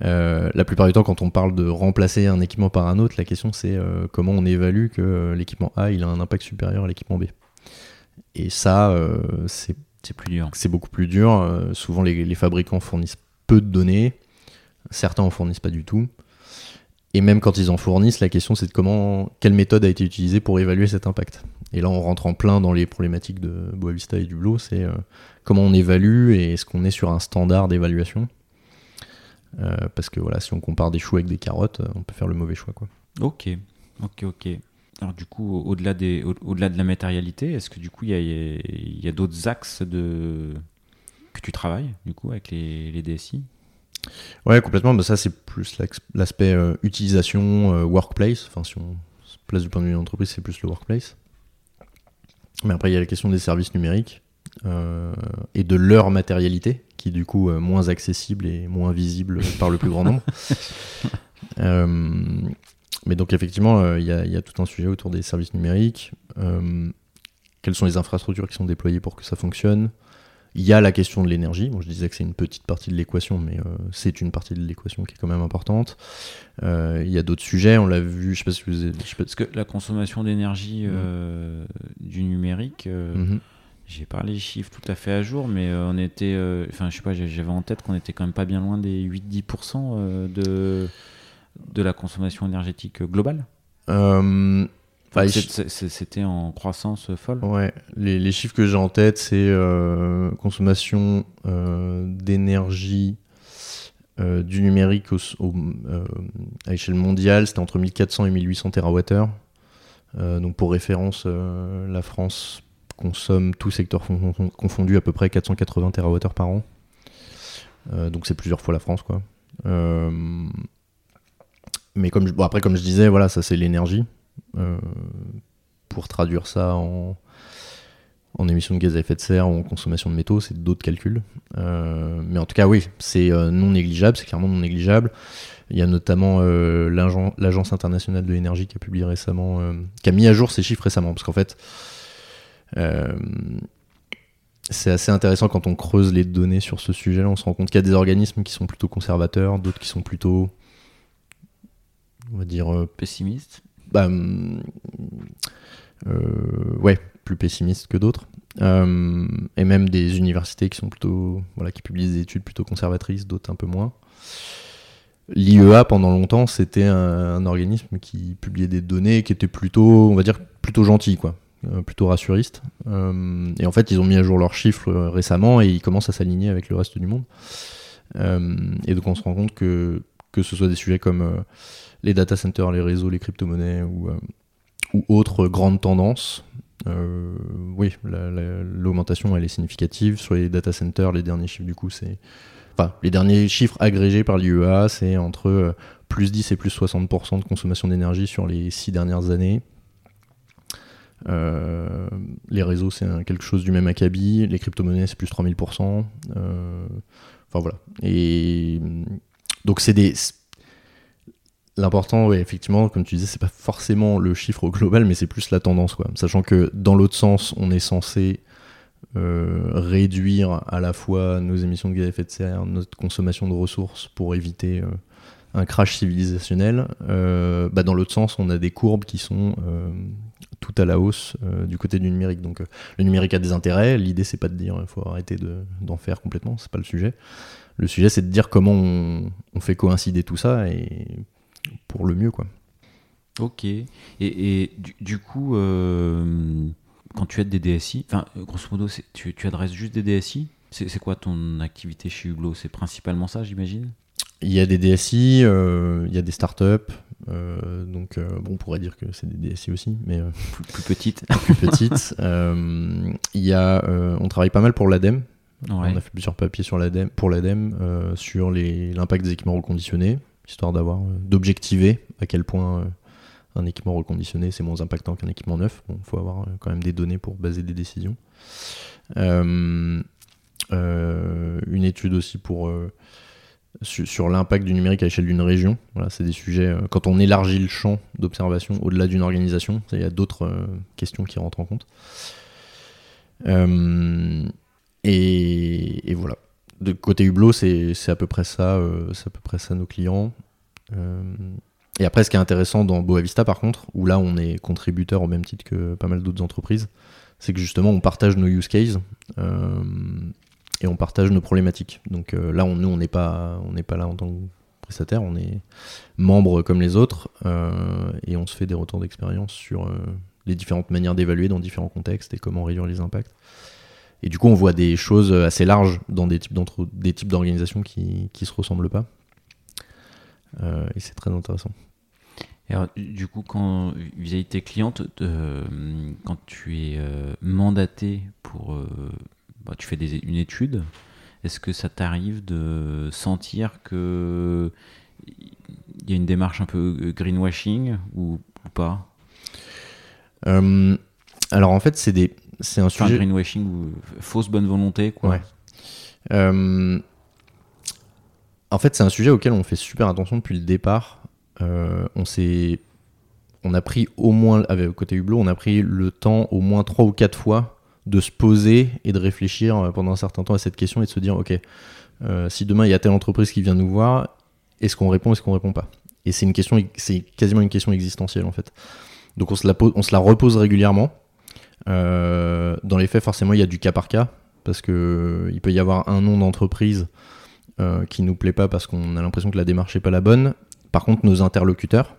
[0.00, 3.24] la plupart du temps, quand on parle de remplacer un équipement par un autre, la
[3.24, 3.78] question c'est
[4.12, 7.24] comment on évalue que l'équipement A il a un impact supérieur à l'équipement B.
[8.34, 9.76] Et ça, euh, c'est
[10.16, 10.50] plus dur.
[10.54, 11.32] C'est beaucoup plus dur.
[11.32, 13.16] Euh, souvent, les, fabricants fournissent
[13.46, 14.14] peu de données.
[14.90, 16.08] Certains en fournissent pas du tout.
[17.14, 20.04] Et même quand ils en fournissent, la question c'est de comment, quelle méthode a été
[20.04, 21.44] utilisée pour évaluer cet impact.
[21.72, 24.82] Et là, on rentre en plein dans les problématiques de Boavista et du Blo, c'est
[24.82, 24.92] euh,
[25.44, 28.28] comment on évalue et est-ce qu'on est sur un standard d'évaluation.
[29.94, 32.34] parce que voilà, si on compare des choux avec des carottes, on peut faire le
[32.34, 32.74] mauvais choix.
[32.74, 32.88] Quoi.
[33.20, 33.48] Ok,
[34.02, 34.48] ok, ok.
[35.00, 35.94] Alors du coup, au-delà
[36.42, 41.52] au-delà de la matérialité, est-ce que du coup, il y a, d'autres axes que tu
[41.52, 43.42] travailles du coup avec les, les DSI
[44.46, 45.00] Ouais, complètement.
[45.02, 45.78] Ça, c'est plus
[46.14, 48.46] l'aspect euh, utilisation, euh, workplace.
[48.48, 51.16] Enfin, si on se place du point de vue de l'entreprise, c'est plus le workplace.
[52.64, 54.22] Mais après, il y a la question des services numériques
[54.64, 55.12] euh,
[55.54, 59.78] et de leur matérialité, qui est du coup moins accessible et moins visible par le
[59.78, 60.22] plus grand nombre.
[63.06, 66.12] Mais donc effectivement, il y, a tout un sujet autour des services numériques.
[67.60, 69.90] Quelles sont les infrastructures qui sont déployées pour que ça fonctionne?
[70.54, 71.68] Il y a la question de l'énergie.
[71.68, 74.54] Bon, je disais que c'est une petite partie de l'équation, mais euh, c'est une partie
[74.54, 75.96] de l'équation qui est quand même importante.
[76.62, 78.92] Il y a d'autres sujets, on l'a vu, je sais pas si vous avez...
[79.18, 81.66] Parce que la consommation d'énergie mmh.
[82.00, 82.86] du numérique...
[82.86, 83.38] Mmh.
[83.86, 86.34] J'ai pas les chiffres tout à fait à jour, mais on était,
[86.70, 89.06] enfin je sais pas, j'avais en tête qu'on était quand même pas bien loin des
[89.06, 90.88] 8-10% de,
[91.74, 93.44] de la consommation énergétique globale
[93.88, 94.66] euh,
[95.28, 102.04] C'était en croissance folle Ouais, les, chiffres que j'ai en tête, c'est euh, consommation euh,
[102.06, 103.16] d'énergie
[104.18, 105.06] du numérique
[106.66, 110.40] à échelle mondiale, c'était entre 1400 et 1800 TWh.
[110.40, 112.62] donc pour référence, la France
[112.96, 114.02] consomme tout secteur
[114.56, 116.62] confondu à peu près 480 TWh par an.
[117.92, 119.20] donc c'est plusieurs fois la France quoi
[121.94, 124.04] mais comme bon, après, comme je disais, voilà, ça c'est l'énergie.
[124.58, 124.78] Euh,
[125.88, 127.16] pour traduire ça en,
[128.48, 131.22] émissions de gaz à effet de serre ou en consommation de métaux, c'est d'autres calculs.
[131.56, 135.12] Euh, mais en tout cas, oui, c'est euh, non négligeable, c'est clairement non négligeable.
[135.70, 140.26] Il y a notamment l'Agence internationale de l'énergie qui a publié récemment, qui a mis
[140.26, 141.56] à jour ces chiffres récemment, parce qu'en fait,
[144.68, 147.30] c'est assez intéressant quand on creuse les données sur ce sujet-là.
[147.30, 149.88] On se rend compte qu'il y a des organismes qui sont plutôt conservateurs, d'autres qui
[149.88, 150.50] sont plutôt
[152.32, 153.62] on va dire, euh, pessimiste
[153.94, 154.60] bah, hum,
[156.06, 158.26] euh, Ouais, plus pessimiste que d'autres.
[158.60, 159.26] Euh,
[159.56, 163.50] et même des universités qui sont plutôt, voilà, qui publient des études plutôt conservatrices, d'autres
[163.50, 163.92] un peu moins.
[165.28, 170.22] L'IEA pendant longtemps c'était un, organisme qui publiait des données qui étaient plutôt, on va
[170.22, 171.34] dire, plutôt gentilles quoi,
[171.86, 172.62] plutôt rassuristes.
[172.86, 176.12] et en fait ils ont mis à jour leurs chiffres récemment et ils commencent à
[176.12, 177.22] s'aligner avec le reste du monde.
[178.14, 181.42] et donc on se rend compte que que ce soit des sujets comme
[182.04, 186.44] les data centers, les réseaux, les crypto-monnaies ou, euh, autres grandes tendances.
[186.86, 187.34] Euh,
[187.76, 190.20] oui, l'augmentation elle est significative.
[190.20, 192.18] Sur les data centers, les derniers chiffres du coup, c'est.
[193.04, 195.72] Les derniers chiffres agrégés par l'IEA, c'est entre euh,
[196.08, 199.62] plus 10 et plus 60% de consommation d'énergie sur les 6 dernières années.
[201.26, 204.46] les réseaux, c'est quelque chose du même acabit.
[204.46, 205.54] Les crypto-monnaies, c'est plus 3000%.
[205.54, 206.04] enfin
[207.52, 207.78] voilà.
[208.02, 208.80] Et
[209.64, 210.14] donc, c'est des
[211.76, 215.58] L'important, effectivement, comme tu disais, c'est pas forcément le chiffre global, mais c'est plus la
[215.58, 216.08] tendance, quoi.
[216.14, 218.40] Sachant que dans l'autre sens, on est censé
[219.16, 223.48] euh, réduire à la fois nos émissions de gaz à effet de serre, notre consommation
[223.48, 224.86] de ressources pour éviter euh,
[225.54, 226.88] un crash civilisationnel.
[227.08, 229.54] Euh, bah, dans l'autre sens, on a des courbes qui sont
[230.60, 232.40] tout à la hausse du côté du numérique.
[232.40, 232.60] Donc
[232.98, 233.98] le numérique a des intérêts.
[233.98, 235.36] L'idée, c'est pas de dire il faut arrêter
[235.80, 237.14] d'en faire complètement, c'est pas le sujet.
[237.76, 241.06] Le sujet, c'est de dire comment on, on fait coïncider tout ça et
[241.88, 242.46] pour le mieux, quoi.
[243.40, 243.64] Ok.
[243.64, 243.86] Et,
[244.20, 246.68] et du, du, coup, euh,
[247.14, 250.98] quand tu aides des DSI, enfin, grosso modo, tu, tu, adresses juste des DSI C'est
[250.98, 252.54] quoi ton activité chez Hublot?
[252.54, 253.90] C'est principalement ça, j'imagine?
[254.40, 256.92] Il y a des DSI, euh, il y a des startups.
[257.28, 260.20] Euh, donc, euh, bon, on pourrait dire que c'est des DSI aussi, mais
[260.52, 261.26] plus, plus, petites.
[261.44, 262.14] plus petites.
[262.20, 263.84] Il y a,
[264.20, 265.22] on travaille pas mal pour l'ADEME.
[265.68, 265.70] Ouais.
[265.70, 270.18] On a fait plusieurs papiers sur l'ADEME, pour l'ADEME sur l'impact des équipements reconditionnés
[270.48, 272.84] histoire d'avoir euh, d'objectiver à quel point euh,
[273.56, 275.82] un équipement reconditionné c'est moins impactant qu'un équipement neuf.
[275.88, 278.16] Il faut avoir euh, quand même des données pour baser des décisions.
[279.16, 280.04] une
[281.84, 282.72] étude aussi pour
[283.82, 285.76] sur, l'impact du numérique à l'échelle d'une région.
[285.94, 286.74] Voilà, c'est des sujets.
[286.90, 291.38] quand on élargit le champ d'observation au-delà d'une organisation, il y a d'autres questions qui
[291.38, 291.86] rentrent en compte.
[295.04, 296.36] Et, voilà
[296.92, 300.32] côté Hublot, c'est à peu près ça, euh, c'est à peu près ça nos clients.
[300.96, 301.22] Euh,
[302.00, 305.22] et après, ce qui est intéressant dans Boavista, par contre, où là on est contributeur
[305.22, 306.88] au même titre que pas mal d'autres entreprises,
[307.38, 308.98] c'est que justement on partage nos use cases
[309.38, 309.82] euh,
[310.80, 312.00] et on partage nos problématiques.
[312.10, 314.40] Donc là, on, nous, on n'est pas, on n'est pas là en tant que
[314.82, 315.60] prestataire, on est
[316.18, 317.28] membre comme les autres
[318.26, 319.88] et on se fait des retours d'expérience sur
[320.46, 323.32] les différentes manières d'évaluer dans différents contextes et comment réduire les impacts.
[324.24, 326.58] Et du coup, on voit des choses assez larges dans des types,
[326.94, 329.04] des types d'organisations qui ne se ressemblent pas.
[330.62, 331.70] Euh, et c'est très intéressant.
[332.70, 335.62] alors, du coup, quand vis-à-vis de tes clientes, euh,
[336.24, 338.76] quand tu es euh, mandaté pour,
[339.64, 340.82] bah, tu fais des, une étude,
[341.44, 344.72] est-ce que ça t'arrive de sentir que
[345.26, 349.06] il y a une démarche un peu greenwashing ou, ou pas?
[351.50, 353.16] Alors en fait, c'est des c'est un sujet.
[353.16, 355.30] greenwashing ou fausse bonne volonté, quoi.
[355.30, 355.42] Ouais.
[356.32, 356.98] Euh,
[358.70, 361.22] en fait, c'est un sujet auquel on fait super attention depuis le départ.
[361.60, 362.80] Euh, on s'est,
[363.62, 366.82] on a pris au moins, avec côté Hublot, on a pris le temps au moins
[366.82, 370.58] trois ou quatre fois de se poser et de réfléchir pendant un certain temps à
[370.58, 371.58] cette question et de se dire, ok,
[372.22, 374.36] euh, si demain il y a telle entreprise qui vient nous voir,
[374.80, 375.90] est-ce qu'on répond, est-ce qu'on répond pas?
[376.24, 378.72] Et c'est une question, c'est quasiment une question existentielle en fait.
[379.36, 381.08] Donc on se la, pose, on se la repose régulièrement euh,
[381.86, 384.28] dans les faits, forcément, il y a du cas par cas,
[384.64, 387.08] parce que il peut y avoir un nom d'entreprise
[387.80, 390.20] euh, qui nous plaît pas parce qu'on a l'impression que la démarche est pas la
[390.20, 390.54] bonne.
[390.92, 392.16] Par contre, nos interlocuteurs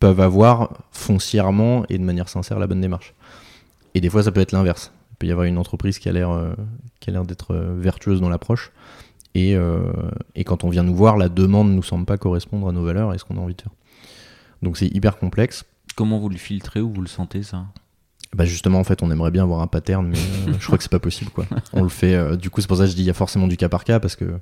[0.00, 3.14] peuvent avoir foncièrement et de manière sincère la bonne démarche.
[3.94, 4.92] Et des fois, ça peut être l'inverse.
[5.12, 6.52] Il peut y avoir une entreprise qui a l'air euh,
[7.24, 8.72] d'être euh, vertueuse dans l'approche.
[9.34, 9.90] Et, euh,
[10.34, 12.84] et, quand on vient nous voir, la demande ne nous semble pas correspondre à nos
[12.84, 13.72] valeurs et ce qu'on a envie de faire.
[14.62, 15.64] Donc c'est hyper complexe.
[15.94, 17.64] Comment vous le filtrez ou vous le sentez ça?
[18.36, 20.84] Bah justement en fait on aimerait bien avoir un pattern mais euh, je crois que
[20.84, 21.46] c'est pas possible quoi.
[21.72, 23.14] On le fait euh, du coup c'est pour ça que je dis il y a
[23.14, 24.38] forcément du cas par cas parce que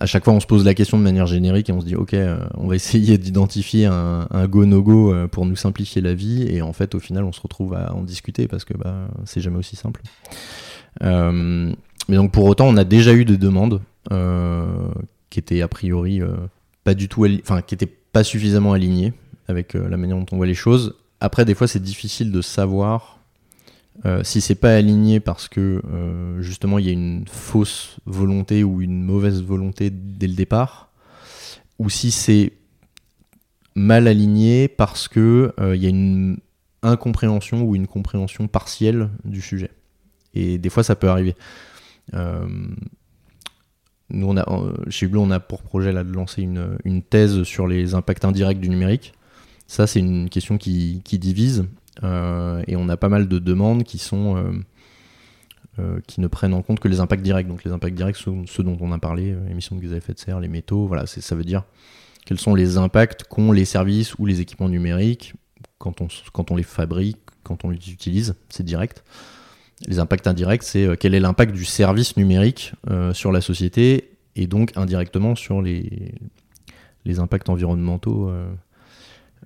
[0.00, 1.96] à chaque fois on se pose la question de manière générique et on se dit
[1.96, 6.12] ok euh, on va essayer d'identifier un, un, go no go pour nous simplifier la
[6.12, 9.08] vie et en fait au final on se retrouve à en discuter parce que bah
[9.24, 10.02] c'est jamais aussi simple.
[11.00, 13.80] mais donc pour autant on a déjà eu des demandes
[15.30, 16.20] qui étaient a priori
[16.84, 19.14] pas du tout enfin qui étaient pas suffisamment alignées
[19.48, 20.94] avec la manière dont on voit les choses
[21.26, 23.18] après, des fois, c'est difficile de savoir
[24.04, 28.62] euh, si c'est pas aligné parce que euh, justement il y a une fausse volonté
[28.62, 30.92] ou une mauvaise volonté dès le départ,
[31.80, 32.52] ou si c'est
[33.74, 36.38] mal aligné parce que euh, il y a une
[36.82, 39.72] incompréhension ou une compréhension partielle du sujet.
[40.32, 41.34] Et des fois, ça peut arriver.
[44.10, 44.34] nous,
[44.90, 48.68] chez Hublot, on a pour projet de lancer une thèse sur les impacts indirects du
[48.68, 49.12] numérique.
[49.66, 51.66] Ça, c'est une question qui, divise.
[52.04, 54.52] Euh, et on a pas mal de demandes euh,
[55.78, 57.48] euh, qui ne prennent en compte que les impacts directs.
[57.48, 60.12] Donc les impacts directs sont ceux dont on a parlé, émissions de gaz à effet
[60.12, 60.86] de serre, les métaux.
[60.86, 61.64] Voilà, ça veut dire
[62.24, 65.34] quels sont les impacts qu'ont les services ou les équipements numériques
[65.78, 68.34] quand on, les fabrique, quand on les utilise.
[68.48, 69.04] C'est direct.
[69.86, 72.72] Les impacts indirects, c'est quel est l'impact du service numérique
[73.12, 76.10] sur la société et donc indirectement sur les
[77.18, 78.32] impacts environnementaux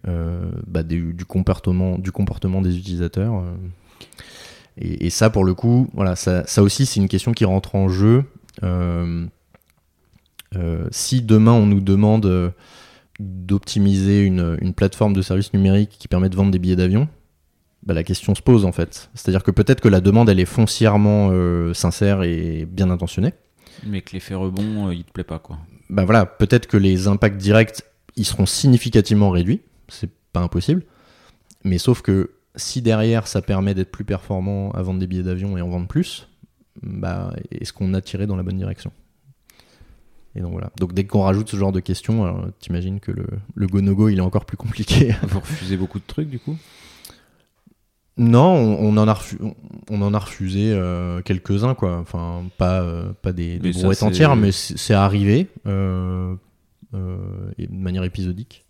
[0.09, 3.35] euh, bah, du, comportement, du comportement des utilisateurs.
[3.35, 3.55] Euh.
[4.77, 7.89] Et, ça, pour le coup, voilà, ça, ça aussi, c'est une question qui rentre en
[7.89, 8.25] jeu.
[8.63, 9.27] Euh,
[10.91, 12.53] si demain on nous demande
[13.21, 17.09] d'optimiser une, une plateforme de services numériques qui permet de vendre des billets d'avion,
[17.83, 19.11] bah, la question se pose en fait.
[19.15, 23.33] C'est-à-dire que peut-être que la demande elle est foncièrement euh, sincère et bien intentionnée.
[23.87, 25.59] Mais que l'effet rebond, euh, il te plaît pas, quoi.
[25.89, 27.83] Bah voilà, peut-être que les impacts directs
[28.17, 30.83] ils seront significativement réduits, c'est pas impossible.
[31.65, 35.57] Mais sauf que si derrière ça permet d'être plus performant à vendre des billets d'avion
[35.57, 36.29] et en vendre plus,
[36.83, 38.93] bah est-ce qu'on a tiré dans la bonne direction?
[40.37, 40.71] Et donc voilà.
[40.79, 44.19] Donc dès qu'on rajoute ce genre de questions, alors, t'imagines que le, le go-no-go il
[44.19, 45.13] est encore plus compliqué.
[45.23, 46.57] Vous refusez beaucoup de trucs, du coup?
[48.17, 49.39] Non, on, on en a refu-
[49.89, 51.99] on- en a refusé euh, quelques-uns, quoi.
[51.99, 56.35] Enfin, pas, euh, pas des, des brouettes entières, mais c'est arrivé euh,
[56.95, 57.17] euh,
[57.59, 58.67] et de manière épisodique.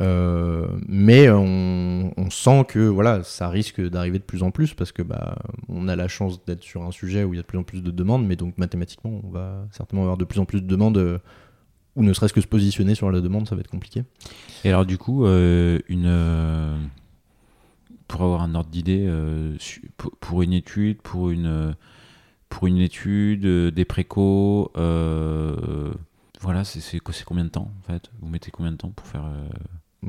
[0.00, 5.02] Euh, mais on, sent que voilà, ça risque d'arriver de plus en plus parce que
[5.02, 5.36] bah,
[5.68, 7.62] on a la chance d'être sur un sujet où il y a de plus en
[7.62, 10.66] plus de demandes, mais donc mathématiquement, on va certainement avoir de plus en plus de
[10.66, 11.18] demandes, euh,
[11.96, 14.02] ou ne serait-ce que se positionner sur la demande, ça va être compliqué.
[14.64, 16.90] Et alors, du coup, euh, une,
[18.08, 19.08] pour avoir un ordre d'idée,
[20.20, 21.76] pour, une étude, pour une,
[22.48, 25.92] pour une étude, des précos, euh,
[26.40, 28.10] voilà, c'est combien de temps en fait?
[28.20, 29.24] Vous mettez combien de temps pour faire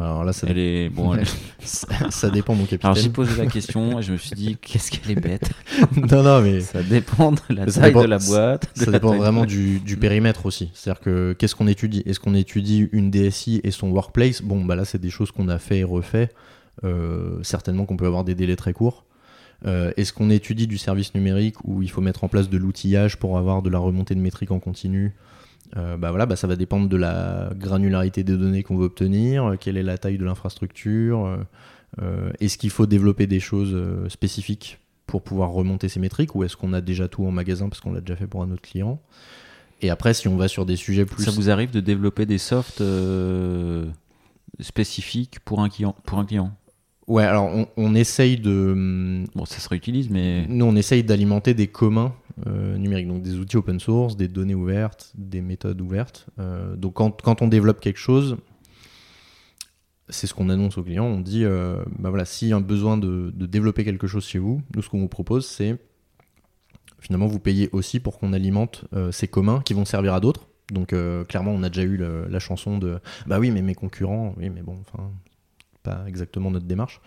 [0.03, 1.13] alors là, ça, Elle est bon.
[1.13, 1.25] elle-
[2.11, 2.91] ça, dépend, mon capitaine.
[2.91, 5.49] Alors j'ai posé la question et je me suis dit qu'est-ce qu'elle est bête.
[5.95, 8.67] non, non, mais Ça dépend de la Ça taille dépend- de la boîte.
[8.75, 10.69] de Ça la dépend taille- vraiment du, du périmètre aussi.
[10.73, 12.03] C'est-à-dire que qu'est-ce qu'on étudie?
[12.05, 14.41] Est-ce qu'on étudie une DSI et son workplace?
[14.41, 16.29] Bon, bah là, c'est des choses qu'on a fait et refait.
[16.83, 19.05] Euh, certainement qu'on peut avoir des délais très courts.
[19.65, 23.17] Euh, Est-ce qu'on étudie du service numérique où il faut mettre en place de l'outillage
[23.17, 25.13] pour avoir de la remontée de métriques en continu?
[25.77, 29.45] Euh, bah voilà, bah ça va dépendre de la granularité des données qu'on veut obtenir,
[29.45, 31.37] euh, quelle est la taille de l'infrastructure,
[32.01, 33.77] euh, est-ce qu'il faut développer des choses
[34.09, 37.81] spécifiques pour pouvoir remonter ces métriques ou est-ce qu'on a déjà tout en magasin parce
[37.81, 38.99] qu'on l'a déjà fait pour un autre client.
[39.81, 41.23] Et après, si on va sur des sujets plus...
[41.23, 43.85] Ça vous arrive de développer des softs euh,
[44.59, 46.51] spécifiques pour un client, pour un client?
[47.07, 49.23] Ouais, alors on, on essaye de...
[49.35, 52.13] Bon, ça se réutilise, mais Nous, on essaye d'alimenter des communs
[52.47, 56.27] euh, numériques, donc des outils open source, des données ouvertes, des méthodes ouvertes.
[56.39, 58.37] Euh, donc quand, quand on développe quelque chose,
[60.09, 61.05] c'est ce qu'on annonce aux clients.
[61.05, 64.39] On dit, euh, bah voilà, s'il y a un besoin de, développer quelque chose chez
[64.39, 65.77] vous, nous, ce qu'on vous propose, c'est
[66.99, 70.47] finalement vous payez aussi pour qu'on alimente euh, ces communs qui vont servir à d'autres.
[70.73, 70.95] Donc
[71.27, 74.63] clairement, on a déjà eu la chanson de, bah oui, mais mes concurrents, oui, mais
[74.63, 75.11] bon, enfin,
[75.83, 77.01] pas exactement notre démarche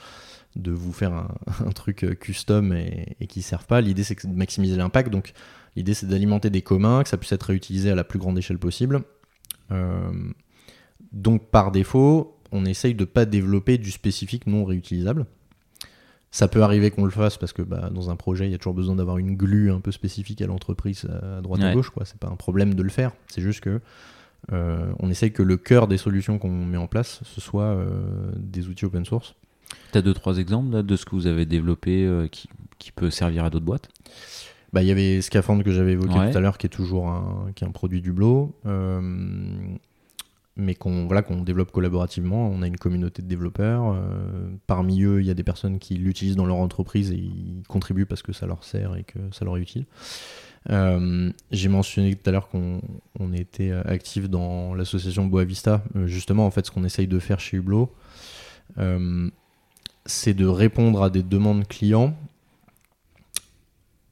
[0.59, 1.29] de vous faire un,
[1.67, 3.81] un truc euh, custom et, et qui ne servent pas.
[3.81, 5.11] L'idée, c'est de maximiser l'impact.
[5.11, 5.33] Donc,
[5.77, 8.59] l'idée, c'est d'alimenter des communs, que ça puisse être réutilisé à la plus grande échelle
[8.59, 9.03] possible.
[9.71, 10.11] Euh,
[11.13, 15.27] donc, par défaut, on essaye de ne pas développer du spécifique non réutilisable.
[16.31, 18.59] Ça peut arriver qu'on le fasse parce que bah, dans un projet, il y a
[18.59, 21.75] toujours besoin d'avoir une glue un peu spécifique à l'entreprise à droite à Ouais.
[21.75, 21.89] gauche.
[21.91, 22.05] quoi.
[22.05, 23.13] C'est pas un problème de le faire.
[23.29, 23.81] C'est juste que
[24.53, 28.31] euh, on essaye que le cœur des solutions qu'on met en place, ce soit euh,
[28.37, 29.35] des outils open source.
[29.93, 32.49] T'as deux trois exemples là, de ce que vous avez développé euh, qui,
[32.79, 33.89] qui peut servir à d'autres boîtes?
[34.73, 36.31] Bah, il y avait Scaphandre que j'avais évoqué Ouais.
[36.31, 39.01] tout à l'heure, qui est toujours un, qui est un produit du Blo, euh,
[40.57, 42.49] mais qu'on voilà, qu'on développe collaborativement.
[42.51, 43.93] On a une communauté de développeurs.
[43.95, 47.63] euh, parmi eux, il y a des personnes qui l'utilisent dans leur entreprise et ils
[47.69, 49.87] contribuent parce que ça leur sert et que ça leur est utile.
[50.71, 52.83] Euh, J'ai mentionné tout à l'heure qu'on
[53.19, 55.83] on était actif dans l'association Boavista.
[55.97, 57.91] Euh, justement, en fait, ce qu'on essaye de faire chez Hublot,
[58.79, 59.31] euh,
[60.09, 62.17] c'est de répondre à des demandes clients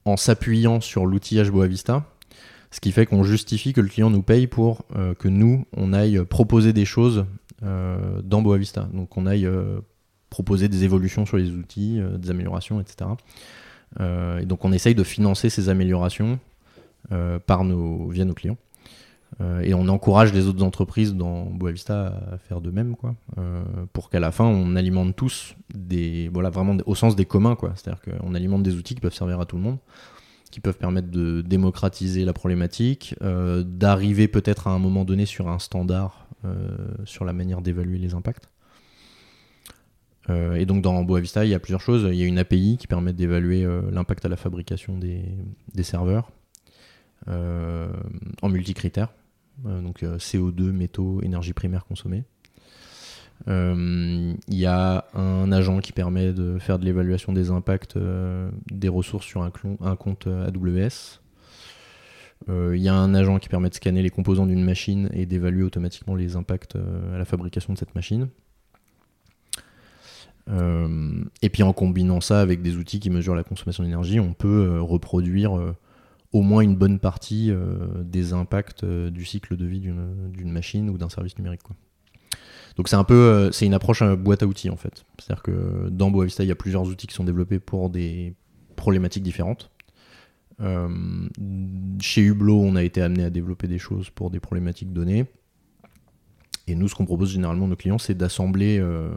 [0.04, 2.04] en s'appuyant sur l'outillage Boavista,
[2.70, 5.92] ce qui fait qu'on justifie que le client nous paye pour euh, que nous, on
[5.92, 7.24] aille proposer des choses
[7.62, 8.88] euh, dans Boavista.
[8.92, 9.80] Donc on aille euh,
[10.30, 13.10] proposer des évolutions sur les outils, des améliorations, etc.
[13.98, 16.38] Et donc on essaye de financer ces améliorations
[17.46, 18.58] par nos, via nos clients.
[19.40, 23.62] Euh, et on encourage les autres entreprises dans Boavista à faire de même, quoi, euh,
[23.92, 27.72] pour qu'à la fin on alimente tous des, voilà, vraiment au sens des communs, quoi.
[27.74, 29.78] C'est-à-dire qu'on alimente des outils qui peuvent servir à tout le monde,
[30.50, 35.48] qui peuvent permettre de démocratiser la problématique, euh, d'arriver peut-être à un moment donné sur
[35.48, 36.22] un standard
[37.04, 38.48] sur la manière d'évaluer les impacts.
[40.28, 42.06] Et donc dans Boavista, il y a plusieurs choses.
[42.08, 45.24] Il y a une API qui permet d'évaluer l'impact à la fabrication des,
[45.74, 46.30] des serveurs
[47.26, 49.08] en multicritères.
[49.64, 52.24] Euh, donc euh, CO2, métaux, énergie primaire consommée.
[53.48, 58.50] Euh, Il y a un agent qui permet de faire de l'évaluation des impacts euh,
[58.70, 61.20] des ressources sur un, compte euh, AWS.
[62.48, 65.26] Euh, Il y a un agent qui permet de scanner les composants d'une machine et
[65.26, 68.28] d'évaluer automatiquement les impacts euh, à la fabrication de cette machine.
[70.48, 74.32] Euh, et puis en combinant ça avec des outils qui mesurent la consommation d'énergie, on
[74.32, 75.74] peut euh, reproduire euh,
[76.36, 80.90] au moins une bonne partie euh, des impacts euh, du cycle de vie d'une machine
[80.90, 81.62] ou d'un service numérique.
[81.62, 81.74] Quoi.
[82.76, 85.06] Donc c'est un peu, euh, c'est une approche boîte à outils en fait.
[85.18, 88.34] C'est-à-dire que dans Boavista, il y a plusieurs outils qui sont développés pour des
[88.76, 89.70] problématiques différentes.
[90.60, 90.88] Euh,
[92.00, 95.24] chez Hublot, on a été amené à développer des choses pour des problématiques données.
[96.66, 99.08] Et nous, ce qu'on propose généralement à nos clients, c'est d'assembler euh,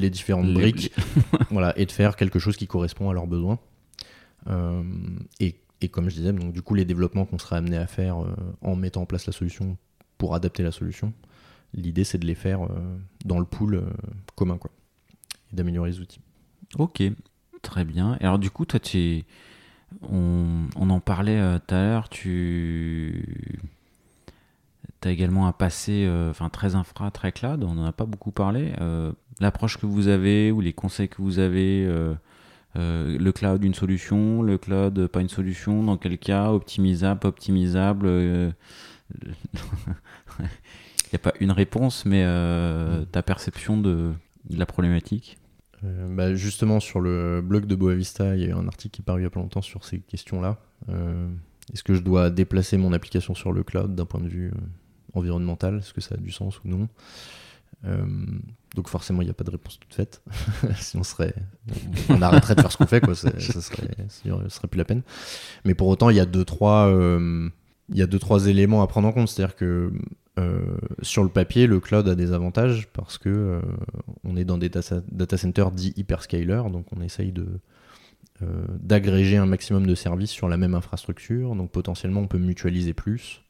[0.00, 0.92] les différentes Les- briques
[1.50, 3.58] voilà, et de faire quelque chose qui correspond à leurs besoins.
[4.46, 4.82] Euh,
[5.40, 8.22] et, et comme je disais, donc, du coup, les développements qu'on serait amené à faire
[8.22, 9.76] euh, en mettant en place la solution
[10.18, 11.12] pour adapter la solution,
[11.72, 13.90] l'idée c'est de les faire euh, dans le pool euh,
[14.34, 14.70] commun quoi,
[15.52, 16.20] et d'améliorer les outils.
[16.78, 17.02] Ok,
[17.62, 18.18] très bien.
[18.20, 19.24] Alors du coup, toi, tu
[20.02, 23.58] on, on en parlait tout à l'heure, tu
[25.02, 26.08] as également un passé
[26.52, 28.72] très infra, très cloud, on n'en a pas beaucoup parlé.
[29.40, 31.88] L'approche que vous avez ou les conseils que vous avez,
[32.76, 37.20] euh, le cloud une solution, le cloud euh, pas une solution, dans quel cas, optimisable,
[37.20, 38.50] pas optimisable euh,
[40.38, 44.12] Il n'y a pas une réponse, mais euh, ta perception de,
[44.48, 45.38] de la problématique.
[45.82, 49.04] Bah, justement, sur le blog de Boavista, il y a eu un article qui est
[49.04, 50.58] paru il y a pas longtemps sur ces questions-là.
[51.72, 54.52] Est-ce que je dois déplacer mon application sur le cloud d'un point de vue
[55.14, 55.78] environnemental?
[55.78, 56.88] Est-ce que ça a du sens ou non?
[57.84, 58.04] Euh,
[58.74, 60.22] Donc forcément, il n'y a pas de réponse toute faite.
[60.76, 61.02] Sinon,
[62.08, 63.14] on, arrêterait de faire ce qu'on fait, quoi.
[63.14, 65.02] Ça serait, ce serait plus la peine.
[65.64, 67.48] Mais pour autant, il y a deux, trois, euh,
[67.88, 69.28] il y a deux, trois éléments à prendre en compte.
[69.28, 69.92] C'est-à-dire que
[70.38, 70.60] euh,
[71.02, 73.60] sur le papier, le cloud a des avantages parce que
[74.24, 77.46] on est dans des data, centers dits hyperscaler, donc on essaye de
[78.80, 83.42] d'agréger un maximum de services sur la même infrastructure, donc potentiellement on peut mutualiser plus.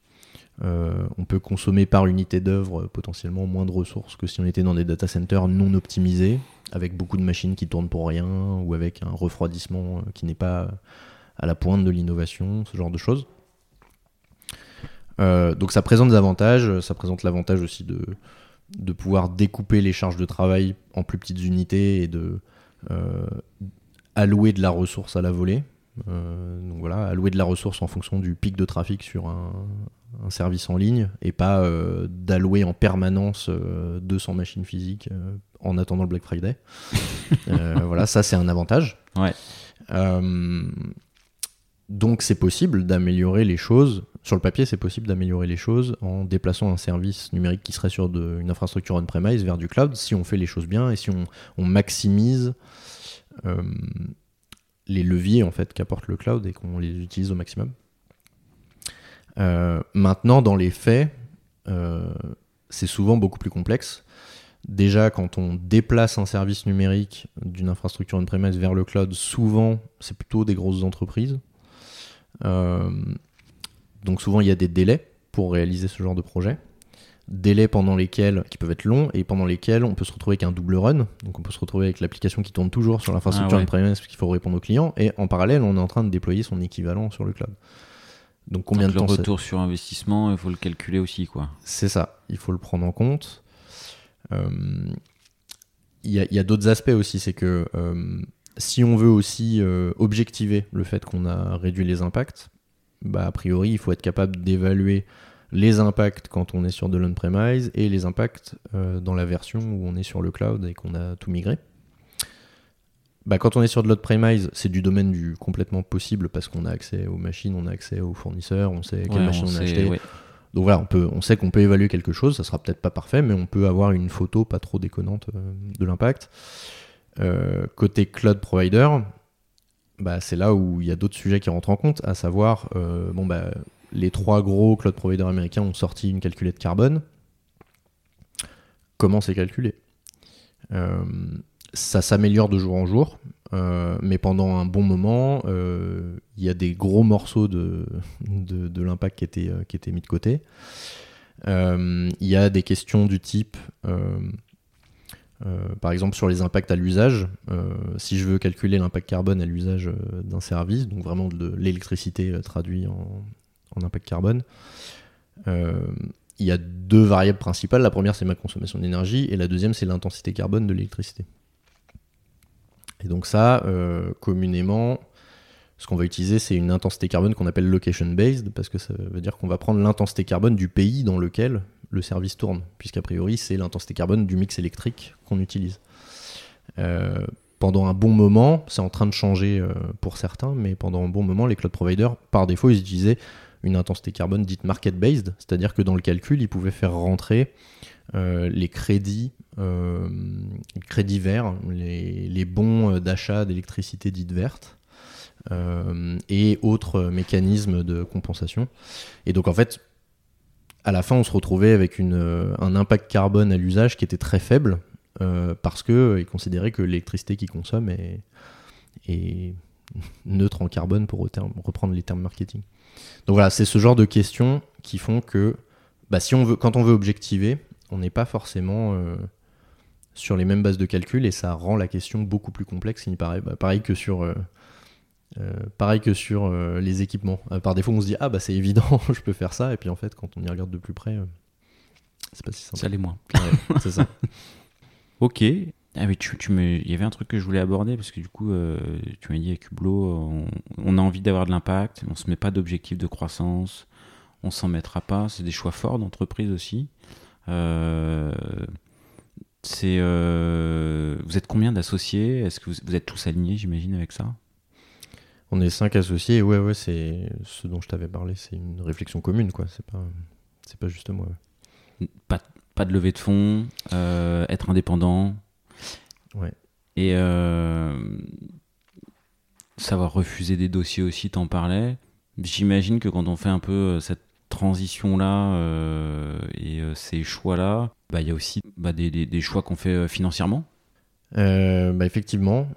[0.63, 4.45] Euh, on peut consommer par unité d'œuvre euh, potentiellement moins de ressources que si on
[4.45, 6.39] était dans des data centers non optimisés,
[6.71, 10.35] avec beaucoup de machines qui tournent pour rien, ou avec un refroidissement euh, qui n'est
[10.35, 10.69] pas
[11.37, 13.25] à la pointe de l'innovation, ce genre de choses.
[15.19, 20.25] Donc ça présente des avantages, ça présente l'avantage aussi de, pouvoir découper les charges de
[20.25, 22.39] travail en plus petites unités et de
[24.15, 25.63] allouer de la ressource à la volée.
[26.07, 29.51] Euh, donc voilà, allouer de la ressource en fonction du pic de trafic sur un,
[30.25, 35.35] un service en ligne et pas euh, d'allouer en permanence euh, 200 machines physiques euh,
[35.59, 36.57] en attendant le Black Friday.
[37.47, 38.97] Euh, voilà, ça c'est un avantage.
[39.15, 39.33] Ouais.
[39.91, 40.69] Euh,
[41.87, 44.03] donc c'est possible d'améliorer les choses.
[44.23, 47.89] Sur le papier, c'est possible d'améliorer les choses en déplaçant un service numérique qui serait
[47.89, 50.95] sur de- une infrastructure on-premise vers du cloud si on fait les choses bien et
[50.97, 51.23] si on,
[51.57, 52.53] on maximise
[53.45, 53.61] euh,
[54.91, 57.71] les leviers en fait qu'apporte le cloud et qu'on les utilise au maximum.
[59.39, 61.09] Euh, maintenant, dans les faits,
[61.67, 62.13] euh,
[62.69, 64.03] c'est souvent beaucoup plus complexe.
[64.67, 70.15] Déjà, quand on déplace un service numérique d'une infrastructure on-premise vers le cloud, souvent, c'est
[70.15, 71.39] plutôt des grosses entreprises.
[72.45, 72.91] Euh,
[74.03, 76.57] donc souvent, il y a des délais pour réaliser ce genre de projet.
[77.31, 80.43] Délais pendant lesquels, qui peuvent être longs, et pendant lesquels on peut se retrouver avec
[80.43, 81.07] un double run.
[81.23, 83.81] Donc on peut se retrouver avec l'application qui tourne toujours sur l'infrastructure Ah ouais.
[83.83, 86.43] parce qu'il faut répondre aux clients, et en parallèle, on est en train de déployer
[86.43, 87.53] son équivalent sur le cloud.
[88.47, 91.49] Donc combien Donc, de temps le retour sur investissement, il faut le calculer aussi, quoi.
[91.63, 93.43] c'est ça, il faut le prendre en compte.
[94.33, 94.49] Euh,
[96.03, 98.21] Il y a, il y a d'autres aspects aussi, c'est que euh,
[98.57, 102.49] si on veut aussi euh, objectiver le fait qu'on a réduit les impacts,
[103.03, 105.05] bah, a priori, il faut être capable d'évaluer
[105.51, 109.59] les impacts quand on est sur de l'on-premise et les impacts euh, dans la version
[109.59, 111.57] où on est sur le cloud et qu'on a tout migré.
[113.25, 116.65] Bah, quand on est sur de l'on-premise, c'est du domaine du complètement possible parce qu'on
[116.65, 119.49] a accès aux machines, on a accès aux fournisseurs, on sait quelle Ouais, machine on,
[119.49, 119.99] a sait- acheté, ouais.
[120.55, 122.89] donc voilà, on, peut, on sait qu'on peut évaluer quelque chose, ça sera peut-être pas
[122.89, 126.29] parfait, mais on peut avoir une photo pas trop déconnante euh, de l'impact.
[127.19, 128.87] Euh, côté cloud provider,
[129.99, 132.69] bah, c'est là où il y a d'autres sujets qui rentrent en compte, à savoir,
[132.75, 133.51] euh, bon, bah,
[133.91, 137.01] les trois gros cloud providers américains ont sorti une calculette carbone.
[138.97, 139.75] Comment c'est calculé?
[140.73, 141.03] Euh,
[141.73, 143.19] Ça s'améliore de jour en jour,
[143.53, 147.85] euh, mais pendant un bon moment, euh, il y a des gros morceaux de,
[148.77, 150.41] l'impact qui étaient, mis de côté.
[151.47, 153.57] Il y a des questions du type,
[155.81, 157.27] par exemple sur les impacts à l'usage,
[157.97, 159.89] si je veux calculer l'impact carbone à l'usage
[160.23, 163.23] d'un service, donc vraiment de l'électricité traduit en,
[163.75, 164.43] en impact carbone,
[165.47, 165.87] euh,
[166.39, 167.81] il y a deux variables principales.
[167.81, 171.25] La première, c'est ma consommation d'énergie, et la deuxième, c'est l'intensité carbone de l'électricité.
[173.03, 174.99] Et donc ça, euh, communément,
[175.77, 179.21] ce qu'on va utiliser, c'est une intensité carbone qu'on appelle location-based, parce que ça veut
[179.21, 183.37] dire qu'on va prendre l'intensité carbone du pays dans lequel le service tourne, puisqu'a priori,
[183.37, 185.79] c'est l'intensité carbone du mix électrique qu'on utilise.
[186.79, 187.25] Euh,
[187.59, 189.63] pendant un bon moment, c'est en train de changer
[189.99, 193.19] pour certains, mais pendant un bon moment, les cloud providers, par défaut, ils utilisaient
[193.63, 197.53] une intensité carbone dite market-based, c'est-à-dire que dans le calcul, ils pouvaient faire rentrer
[198.13, 199.31] les crédits,
[200.89, 204.77] crédits verts, les, bons d'achat d'électricité dite verte,
[205.49, 208.67] et autres mécanismes de compensation.
[209.25, 209.79] Et donc en fait,
[210.83, 214.39] à la fin, on se retrouvait avec un impact carbone à l'usage qui était très
[214.39, 214.79] faible,
[215.21, 219.53] euh, parce qu'ils euh, considéraient que l'électricité qu'ils consomment est,
[220.25, 222.61] neutre en carbone pour reprendre les termes marketing.
[223.27, 225.55] Donc voilà, c'est ce genre de questions qui font que
[226.09, 227.57] bah, si on veut, quand on veut objectiver,
[227.89, 229.15] on n'est pas forcément euh,
[230.13, 233.17] sur les mêmes bases de calcul et ça rend la question beaucoup plus complexe, il
[233.17, 233.41] paraît.
[233.41, 234.33] Bah, pareil que sur,
[235.77, 237.39] pareil que sur les équipements.
[237.63, 239.89] par défaut, on se dit ah bah c'est évident, je peux faire ça, et puis
[239.89, 241.17] en fait, quand on y regarde de plus près,
[242.33, 242.77] c'est pas si simple.
[242.77, 243.17] Ça l'est moins.
[243.81, 244.07] c'est ça.
[245.21, 245.43] Ok.
[245.95, 246.61] Ah mais tu, tu me...
[246.61, 248.77] Il y avait un truc que je voulais aborder parce que du coup, euh,
[249.19, 252.49] tu m'as dit avec Hublot, on, a envie d'avoir de l'impact, on se met pas
[252.49, 253.87] d'objectif de croissance,
[254.43, 255.27] on s'en mettra pas.
[255.27, 256.87] C'est des choix forts d'entreprise aussi.
[257.49, 258.31] Euh,
[259.63, 262.39] c'est, euh, vous êtes combien d'associés?
[262.39, 264.33] Est-ce que vous, êtes tous alignés, j'imagine, avec ça?
[265.51, 266.41] On est cinq associés.
[266.41, 268.35] Ouais, ouais, c'est ce dont je t'avais parlé.
[268.35, 269.65] C'est une réflexion commune, quoi.
[269.67, 270.01] C'est pas,
[270.65, 271.27] c'est pas juste moi.
[272.29, 272.39] Pas,
[272.75, 275.35] pas de levée de fonds, être indépendant.
[276.35, 276.53] Ouais.
[276.95, 277.97] Et euh,
[279.77, 281.97] savoir refuser des dossiers aussi, t'en parlais.
[282.41, 285.55] J'imagine que quand on fait un peu euh, cette transition-là
[286.55, 290.65] et ces choix-là, bah, il y a aussi bah, des, des, choix qu'on fait financièrement.
[291.33, 292.67] bah, effectivement.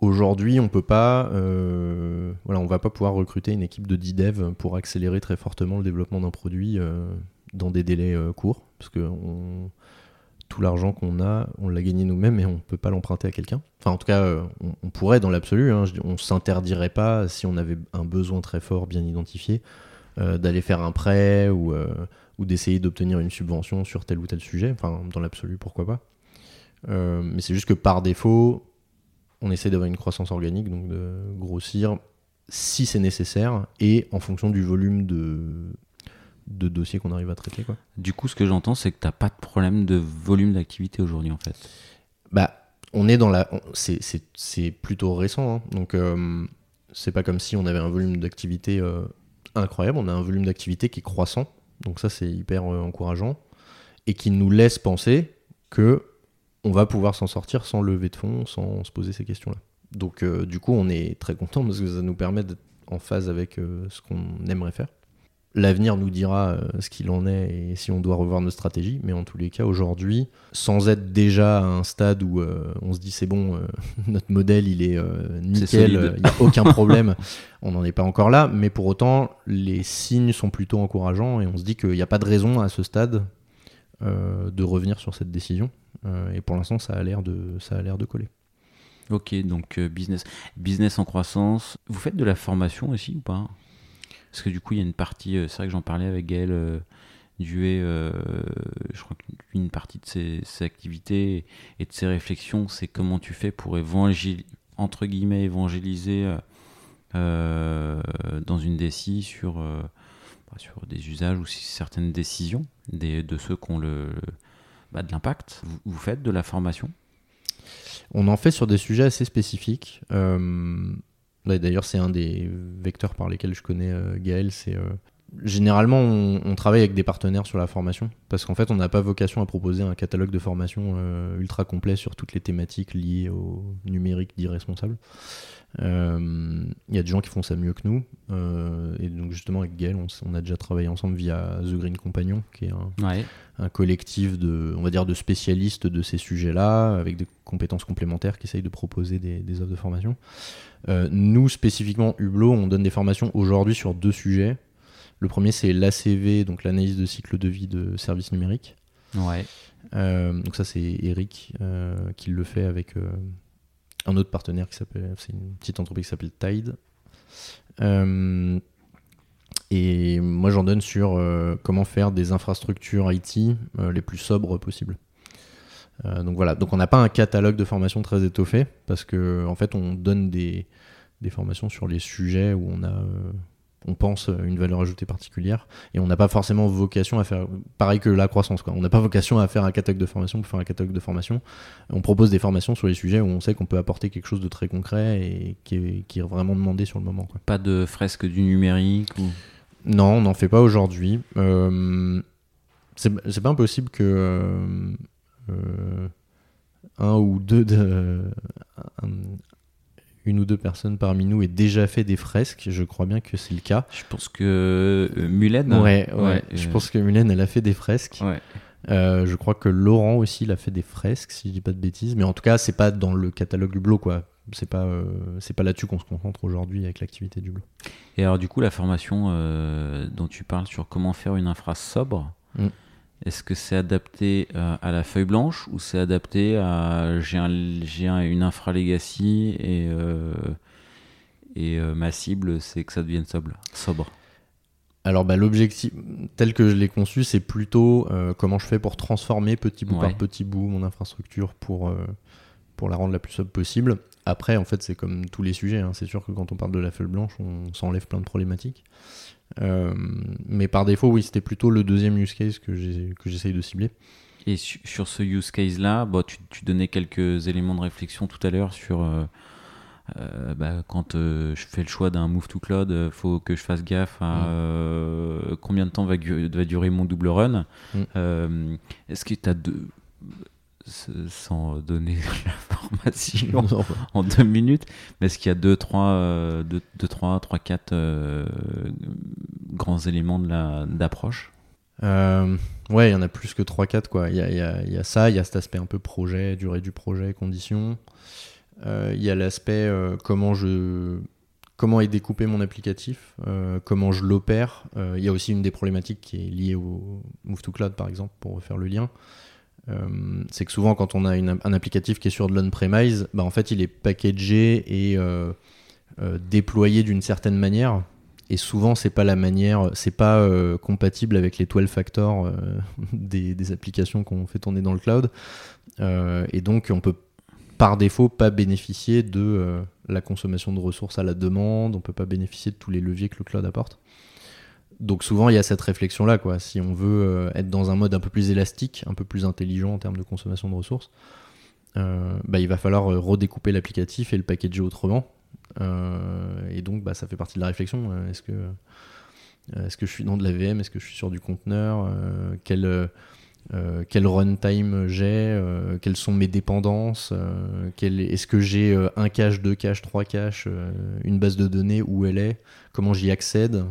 [0.00, 4.54] Aujourd'hui, on peut pas, voilà, on va pas pouvoir recruter une équipe de 10 devs
[4.54, 6.80] pour accélérer très fortement le développement d'un produit
[7.54, 9.08] dans des délais euh, courts, parce que
[10.54, 13.30] tout l'argent qu'on a, on l'a gagné nous-mêmes et on ne peut pas l'emprunter à
[13.32, 13.60] quelqu'un.
[13.80, 14.44] Enfin, en tout cas, euh,
[14.82, 18.60] on, pourrait dans l'absolu, hein, on ne s'interdirait pas, si on avait un besoin très
[18.60, 19.62] fort, bien identifié,
[20.18, 21.74] euh, d'aller faire un prêt ou,
[22.38, 24.70] ou d'essayer d'obtenir une subvention sur tel ou tel sujet.
[24.70, 26.00] Enfin, dans l'absolu, pourquoi pas.
[26.86, 28.64] mais c'est juste que par défaut,
[29.40, 31.98] on essaie d'avoir une croissance organique, donc de grossir
[32.48, 35.72] si c'est nécessaire et en fonction du volume de,
[36.46, 37.62] de dossiers qu'on arrive à traiter.
[37.62, 37.76] Quoi.
[37.96, 41.02] Du coup, ce que j'entends, c'est que tu n'as pas de problème de volume d'activité
[41.02, 41.56] aujourd'hui, en fait.
[42.32, 43.48] Bah, on est dans la.
[43.74, 45.56] C'est plutôt récent.
[45.56, 45.62] Hein.
[45.70, 46.46] Donc, euh,
[46.92, 49.04] c'est pas comme si on avait un volume d'activité euh,
[49.54, 49.98] incroyable.
[49.98, 51.52] On a un volume d'activité qui est croissant.
[51.80, 53.38] Donc, ça, c'est hyper euh, encourageant.
[54.06, 55.34] Et qui nous laisse penser
[55.70, 56.04] que
[56.62, 59.58] on va pouvoir s'en sortir sans lever de fonds, sans se poser ces questions-là.
[59.92, 63.28] Donc, du coup, on est très content parce que ça nous permet d'être en phase
[63.28, 64.88] avec ce qu'on aimerait faire.
[65.56, 68.98] L'avenir nous dira euh, ce qu'il en est et si on doit revoir nos stratégies.
[69.04, 72.92] Mais en tous les cas, aujourd'hui, sans être déjà à un stade où euh, on
[72.92, 73.60] se dit c'est bon, euh,
[74.08, 74.98] notre modèle il est
[75.42, 77.14] nickel, il n'y a aucun problème,
[77.62, 78.50] on n'en est pas encore là.
[78.52, 82.06] Mais pour autant, les signes sont plutôt encourageants et on se dit qu'il n'y a
[82.08, 83.24] pas de raison à ce stade
[84.00, 85.70] de revenir sur cette décision.
[86.34, 88.28] et pour l'instant, ça a l'air de, ça a l'air de coller.
[89.08, 90.24] Ok, donc business,
[90.56, 91.78] business en croissance.
[91.86, 93.48] Vous faites de la formation aussi ou pas?
[94.34, 96.06] Parce que du coup, il y a une partie, euh, c'est vrai que j'en parlais
[96.06, 96.80] avec Gaël euh,
[97.38, 98.10] Duet, euh,
[98.92, 99.16] je crois
[99.52, 101.46] qu'une partie de ses, activités
[101.78, 104.44] et de ses réflexions, c'est comment tu fais pour évangéliser,
[104.76, 106.34] entre guillemets, évangéliser
[107.12, 113.70] dans une déci sur, bah, sur des usages ou certaines décisions des, de ceux qui
[113.70, 114.08] ont le,
[114.90, 115.62] bah, de l'impact.
[115.84, 116.90] Vous, faites de la formation?
[118.10, 120.00] On en fait sur des sujets assez spécifiques.
[121.46, 124.50] D'ailleurs, c'est un des vecteurs par lesquels je connais euh, Gaël.
[124.50, 124.88] C'est euh,
[125.42, 129.02] généralement on, travaille avec des partenaires sur la formation parce qu'en fait, on n'a pas
[129.02, 133.28] vocation à proposer un catalogue de formation euh, ultra complet sur toutes les thématiques liées
[133.28, 134.96] au numérique dit responsable.
[135.78, 138.04] Il y a des gens qui font ça mieux que nous.
[139.00, 142.66] et donc, justement, avec Gaël, on, a déjà travaillé ensemble via The Green Companion, qui
[142.66, 142.72] est
[143.58, 148.38] un, collectif de, on va dire, de spécialistes de ces sujets-là, avec des compétences complémentaires
[148.38, 150.16] qui essayent de proposer des, des offres de formation.
[150.88, 154.56] Euh, nous, spécifiquement, Hublot, on donne des formations aujourd'hui sur deux sujets.
[155.20, 158.76] Le premier, c'est l'ACV, donc l'analyse de cycle de vie de services numériques.
[159.14, 159.46] Ouais.
[159.94, 162.94] Euh, donc ça, c'est Eric euh, qui le fait avec
[164.06, 166.76] un autre partenaire qui s'appelle, c'est une petite entreprise qui s'appelle Tide.
[169.70, 171.20] et moi, j'en donne sur
[171.62, 173.38] comment faire des infrastructures IT
[173.78, 174.96] les plus sobres possibles.
[176.04, 179.46] Euh, donc voilà, donc on n'a pas un catalogue de formation très étoffé parce que
[179.46, 180.66] en fait on donne des,
[181.20, 183.32] des formations sur les sujets où on a euh,
[183.86, 187.46] on pense une valeur ajoutée particulière et on n'a pas forcément vocation à faire
[187.78, 188.72] pareil que la croissance quoi.
[188.76, 191.00] On n'a pas vocation à faire un catalogue de formation pour faire un catalogue de
[191.00, 191.40] formation.
[191.90, 194.40] On propose des formations sur les sujets où on sait qu'on peut apporter quelque chose
[194.40, 197.24] de très concret et qui est, qui est vraiment demandé sur le moment.
[197.24, 197.40] Quoi.
[197.44, 199.24] Pas de fresque du numérique ou...
[199.86, 201.20] Non, on n'en fait pas aujourd'hui.
[201.36, 202.22] Euh,
[202.96, 204.94] c'est pas impossible que euh,
[205.50, 206.08] euh,
[206.98, 208.22] un ou deux de,
[210.24, 212.66] une ou deux personnes parmi nous aient déjà fait des fresques.
[212.70, 213.86] Je crois bien que c'est le cas.
[213.90, 215.72] Je pense que euh, Mulen.
[215.74, 218.22] Ouais, ouais, je pense que Mulen, elle a fait des fresques.
[218.88, 221.78] je crois que Laurent aussi, il a fait des fresques, si je dis pas de
[221.78, 222.16] bêtises.
[222.16, 224.24] Mais en tout cas, c'est pas dans le catalogue Hublot, quoi.
[224.52, 224.86] C'est pas,
[225.40, 227.64] c'est pas là-dessus qu'on se concentre aujourd'hui avec l'activité du Hublot.
[228.16, 229.28] Et alors, du coup, la formation
[230.12, 232.68] dont tu parles sur comment faire une infra sobre, mm.
[233.24, 238.20] Est-ce que c'est adapté euh, à la feuille blanche ou c'est adapté à j'ai un,
[238.20, 240.34] une infra legacy et, euh,
[241.56, 244.10] et euh, ma cible c'est que ça devienne sobre, sobre.
[245.04, 245.92] Alors bah, l'objectif
[246.36, 250.14] tel que je l'ai conçu c'est plutôt comment je fais pour transformer petit bout par
[250.16, 251.94] petit bout mon infrastructure pour,
[252.76, 253.98] pour la rendre la plus sobre possible.
[254.26, 255.92] Après en fait c'est comme tous les sujets, hein.
[255.94, 258.84] c'est sûr que quand on parle de la feuille blanche on s'enlève plein de problématiques.
[259.62, 259.94] Euh,
[260.46, 263.90] mais par défaut, oui, c'était plutôt le deuxième use case que j'essaye de cibler.
[264.46, 268.74] Et sur ce use case-là, bah, tu, donnais quelques éléments de réflexion tout à l'heure
[268.74, 269.24] sur euh,
[270.18, 273.62] euh, bah, quand je fais le choix d'un move to cloud, il faut que je
[273.62, 275.56] fasse gaffe à mm.
[275.62, 277.64] combien de temps va, va, durer mon double run.
[277.94, 278.76] Mm.
[279.08, 279.88] Est-ce que tu as deux
[280.86, 282.16] sans donner
[282.46, 283.64] l'information
[284.14, 284.84] en deux minutes,
[285.20, 288.46] mais est-ce qu'il y a deux, trois, euh, deux, trois, trois, quatre euh,
[289.72, 291.52] grands éléments d'approche?
[292.02, 292.56] Euh,
[292.90, 294.08] Ouais, il y en a plus que 3-4.
[294.08, 294.28] quoi.
[294.28, 295.98] Il y a, y, a, y a, ça, il y a cet aspect un peu
[295.98, 297.96] projet, durée du projet, conditions.
[298.84, 299.90] Il y a l'aspect
[300.22, 301.18] comment je
[301.76, 303.34] comment est découpé mon applicatif,
[303.84, 304.84] comment je l'opère.
[305.16, 308.08] Il y a aussi une des problématiques qui est liée au Move to Cloud, par
[308.08, 309.08] exemple, pour faire le lien.
[309.88, 313.42] Euh, c'est que souvent quand on a un applicatif qui est sur de l'on-premise, bah
[313.42, 315.52] en fait il est packagé et euh,
[316.20, 318.02] euh, déployé d'une certaine manière.
[318.50, 320.46] Et souvent c'est pas la manière, c'est pas
[320.78, 322.50] compatible avec les 12 factors
[323.12, 325.30] des, des, applications qu'on fait tourner dans le cloud.
[325.98, 327.14] et donc on peut
[327.78, 332.26] par défaut pas bénéficier de la consommation de ressources à la demande, on peut pas
[332.26, 333.98] bénéficier de tous les leviers que le cloud apporte.
[335.00, 336.58] Donc souvent il y a cette réflexion là quoi.
[336.58, 339.44] Si on veut euh, être dans un mode un peu plus élastique, un peu plus
[339.44, 341.10] intelligent en termes de consommation de ressources,
[341.96, 345.32] euh, bah, il va falloir euh, redécouper l'applicatif et le packager autrement.
[346.70, 348.12] et donc bah, ça fait partie de la réflexion.
[348.28, 352.10] Est-ce que je suis dans de la VM Est-ce que je suis sur du conteneur?
[352.64, 353.08] Quel,
[354.08, 355.60] quel runtime j'ai?
[356.02, 357.32] Quelles sont mes dépendances?
[358.00, 360.68] Est-ce que j'ai un cache, deux caches, trois caches
[361.24, 362.60] Une base de données Où elle est?
[362.92, 363.84] Comment j'y accède?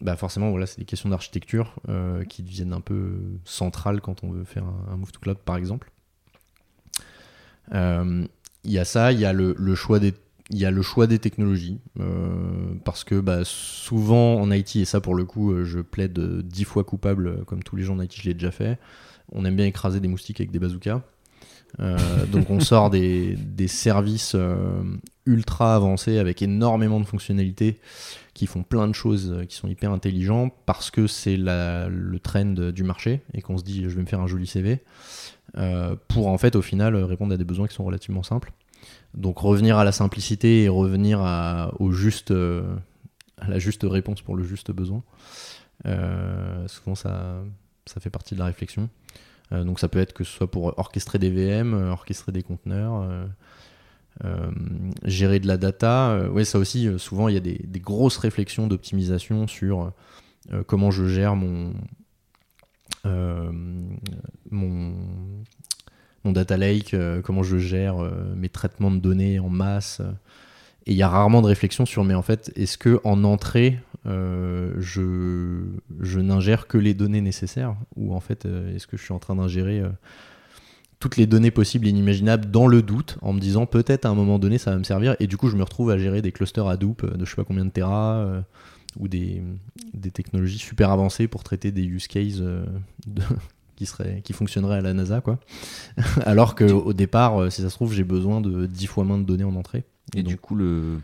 [0.00, 4.30] Bah forcément, voilà, c'est des questions d'architecture euh, qui deviennent un peu centrales quand on
[4.30, 5.90] veut faire un, move to cloud, par exemple.
[7.72, 8.26] Euh,
[8.64, 10.14] il y a ça, il y a le, choix des
[10.50, 14.84] il y a le choix des technologies, euh, parce que bah, souvent en IT, et
[14.84, 18.14] ça pour le coup, je plaide dix fois coupable, comme tous les gens en IT,
[18.14, 18.78] je l'ai déjà fait,
[19.32, 21.02] on aime bien écraser des moustiques avec des bazookas.
[21.78, 23.36] Donc on sort des,
[23.68, 24.36] services
[25.26, 27.80] ultra avancés avec énormément de fonctionnalités
[28.36, 32.70] qui font plein de choses euh, qui sont hyper intelligents parce que c'est le trend
[32.70, 34.80] du marché et qu'on se dit je vais me faire un joli CV
[35.56, 38.52] euh, pour en fait au final répondre à des besoins qui sont relativement simples.
[39.14, 41.72] Donc revenir à la simplicité et revenir à,
[42.30, 42.76] euh,
[43.48, 45.02] la juste réponse pour le juste besoin.
[46.66, 47.42] souvent ça
[48.00, 48.90] fait partie de la réflexion.
[49.50, 53.26] Donc ça peut être que ce soit pour orchestrer des VM, orchestrer des conteneurs,
[54.24, 54.50] euh,
[55.04, 58.16] gérer de la data, euh, ouais, ça aussi, euh, souvent, il y a des, grosses
[58.16, 59.92] réflexions d'optimisation sur
[60.66, 61.74] comment je gère mon,
[63.04, 64.94] mon,
[66.24, 67.96] mon, data lake, comment je gère
[68.36, 70.00] mes traitements de données en masse.
[70.86, 73.78] et il y a rarement de réflexion sur, mais en fait, est-ce que en entrée,
[74.06, 75.62] je,
[76.00, 79.34] je n'ingère que les données nécessaires Ou en fait, est-ce que je suis en train
[79.34, 79.82] d'ingérer
[80.98, 84.14] toutes les données possibles et inimaginables dans le doute, en me disant peut-être à un
[84.14, 86.32] moment donné ça va me servir, et du coup je me retrouve à gérer des
[86.32, 88.40] clusters Hadoop de je sais pas combien de Tera, euh,
[88.98, 89.42] ou des,
[89.92, 92.64] des, technologies super avancées pour traiter des use cases euh,
[93.76, 95.38] qui, seraient, qui fonctionneraient à la NASA, quoi.
[96.24, 99.24] Alors qu'au départ, euh, si ça se trouve, j'ai besoin de 10 fois moins de
[99.24, 99.84] données en entrée.
[100.14, 100.98] Et, du coup, le,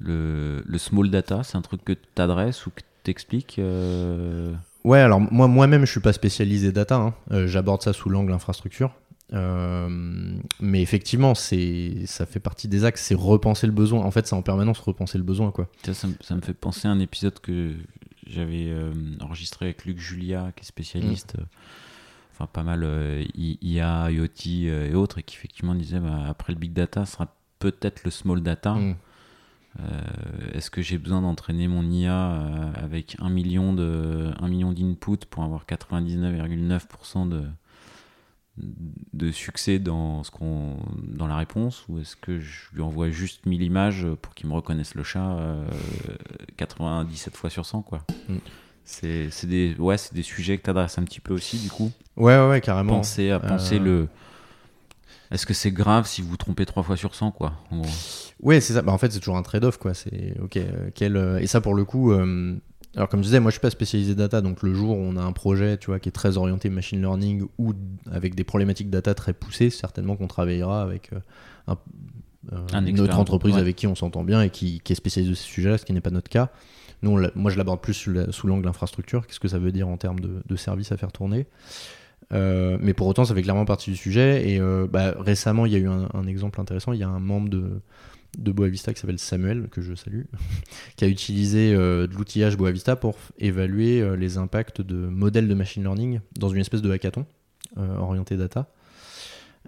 [0.00, 3.60] le, le small data, c'est un truc que tu adresses ou que tu expliques
[4.84, 6.96] Ouais, alors moi, moi-même, je suis pas spécialisé data.
[7.30, 7.46] Hein.
[7.46, 8.92] J'aborde ça sous l'angle infrastructure.
[9.32, 14.00] Euh, mais effectivement, c'est, ça fait partie des axes, c'est repenser le besoin.
[14.04, 15.68] En fait, c'est en permanence repenser le besoin, quoi.
[15.84, 17.74] Ça, ça, me- ça me fait penser à un épisode que
[18.26, 21.44] j'avais euh, enregistré avec Luc Julia, qui est spécialiste, euh,
[22.32, 24.28] enfin pas mal euh, IA, IoT
[24.66, 27.28] euh, et autres, et qui effectivement disait bah, après le big data ce sera
[27.58, 28.74] peut-être le small data.
[28.74, 28.96] Mm.
[29.78, 29.82] Euh,
[30.52, 37.28] Est-ce que j'ai besoin d'entraîner mon IA euh, avec un million d'inputs pour avoir 99,9%
[37.28, 37.44] de
[39.14, 41.84] de succès dans ce qu'on dans la réponse?
[41.88, 45.30] Ou est-ce que je lui envoie juste 1000 images pour qu'il me reconnaisse le chat
[45.38, 45.64] euh,
[46.56, 48.00] 97 fois sur 100 quoi?
[48.28, 48.36] Mm.
[48.84, 51.70] c'est c'est des ouais c'est des sujets que tu adresses un petit peu aussi du
[51.70, 52.96] coup Ouais, ouais, ouais, carrément.
[52.96, 54.08] penser à penser Euh, le
[55.30, 57.90] est-ce que c'est grave si vous vous trompez 3 fois sur 100 quoi en gros?
[58.42, 58.82] Ouais, c'est ça.
[58.82, 59.94] Bah, en fait, c'est toujours un trade-off, quoi.
[59.94, 60.56] C'est ok.
[60.56, 62.56] euh, quel, euh, Et ça, pour le coup, euh,
[62.96, 65.16] alors comme je disais, moi, je suis pas spécialisé data, donc le jour où on
[65.16, 67.72] a un projet, tu vois, qui est très orienté machine learning ou
[68.10, 71.10] avec des problématiques data très poussées, certainement qu'on travaillera avec
[71.68, 71.76] un,
[72.72, 73.60] Un une expert, autre entreprise ouais.
[73.60, 75.92] avec qui on s'entend bien et qui, qui est spécialisée de ce sujet-là, ce qui
[75.92, 76.48] n'est pas notre cas.
[77.02, 79.26] Nous, on moi, je l'aborde plus sous la- sous l'angle infrastructure.
[79.26, 81.46] Qu'est-ce que ça veut dire en termes de, de services à faire tourner?
[82.32, 84.48] Euh, mais pour autant, ça fait clairement partie du sujet.
[84.50, 86.92] Et euh, bah, récemment, il y a eu un, exemple intéressant.
[86.92, 87.80] Il y a un membre de,
[88.38, 90.22] de Boavista qui s'appelle Samuel, que je salue,
[90.96, 95.82] qui a utilisé euh, de l'outillage Boavista pour évaluer les impacts de modèles de machine
[95.82, 97.26] learning dans une espèce de hackathon
[97.76, 98.68] orienté data.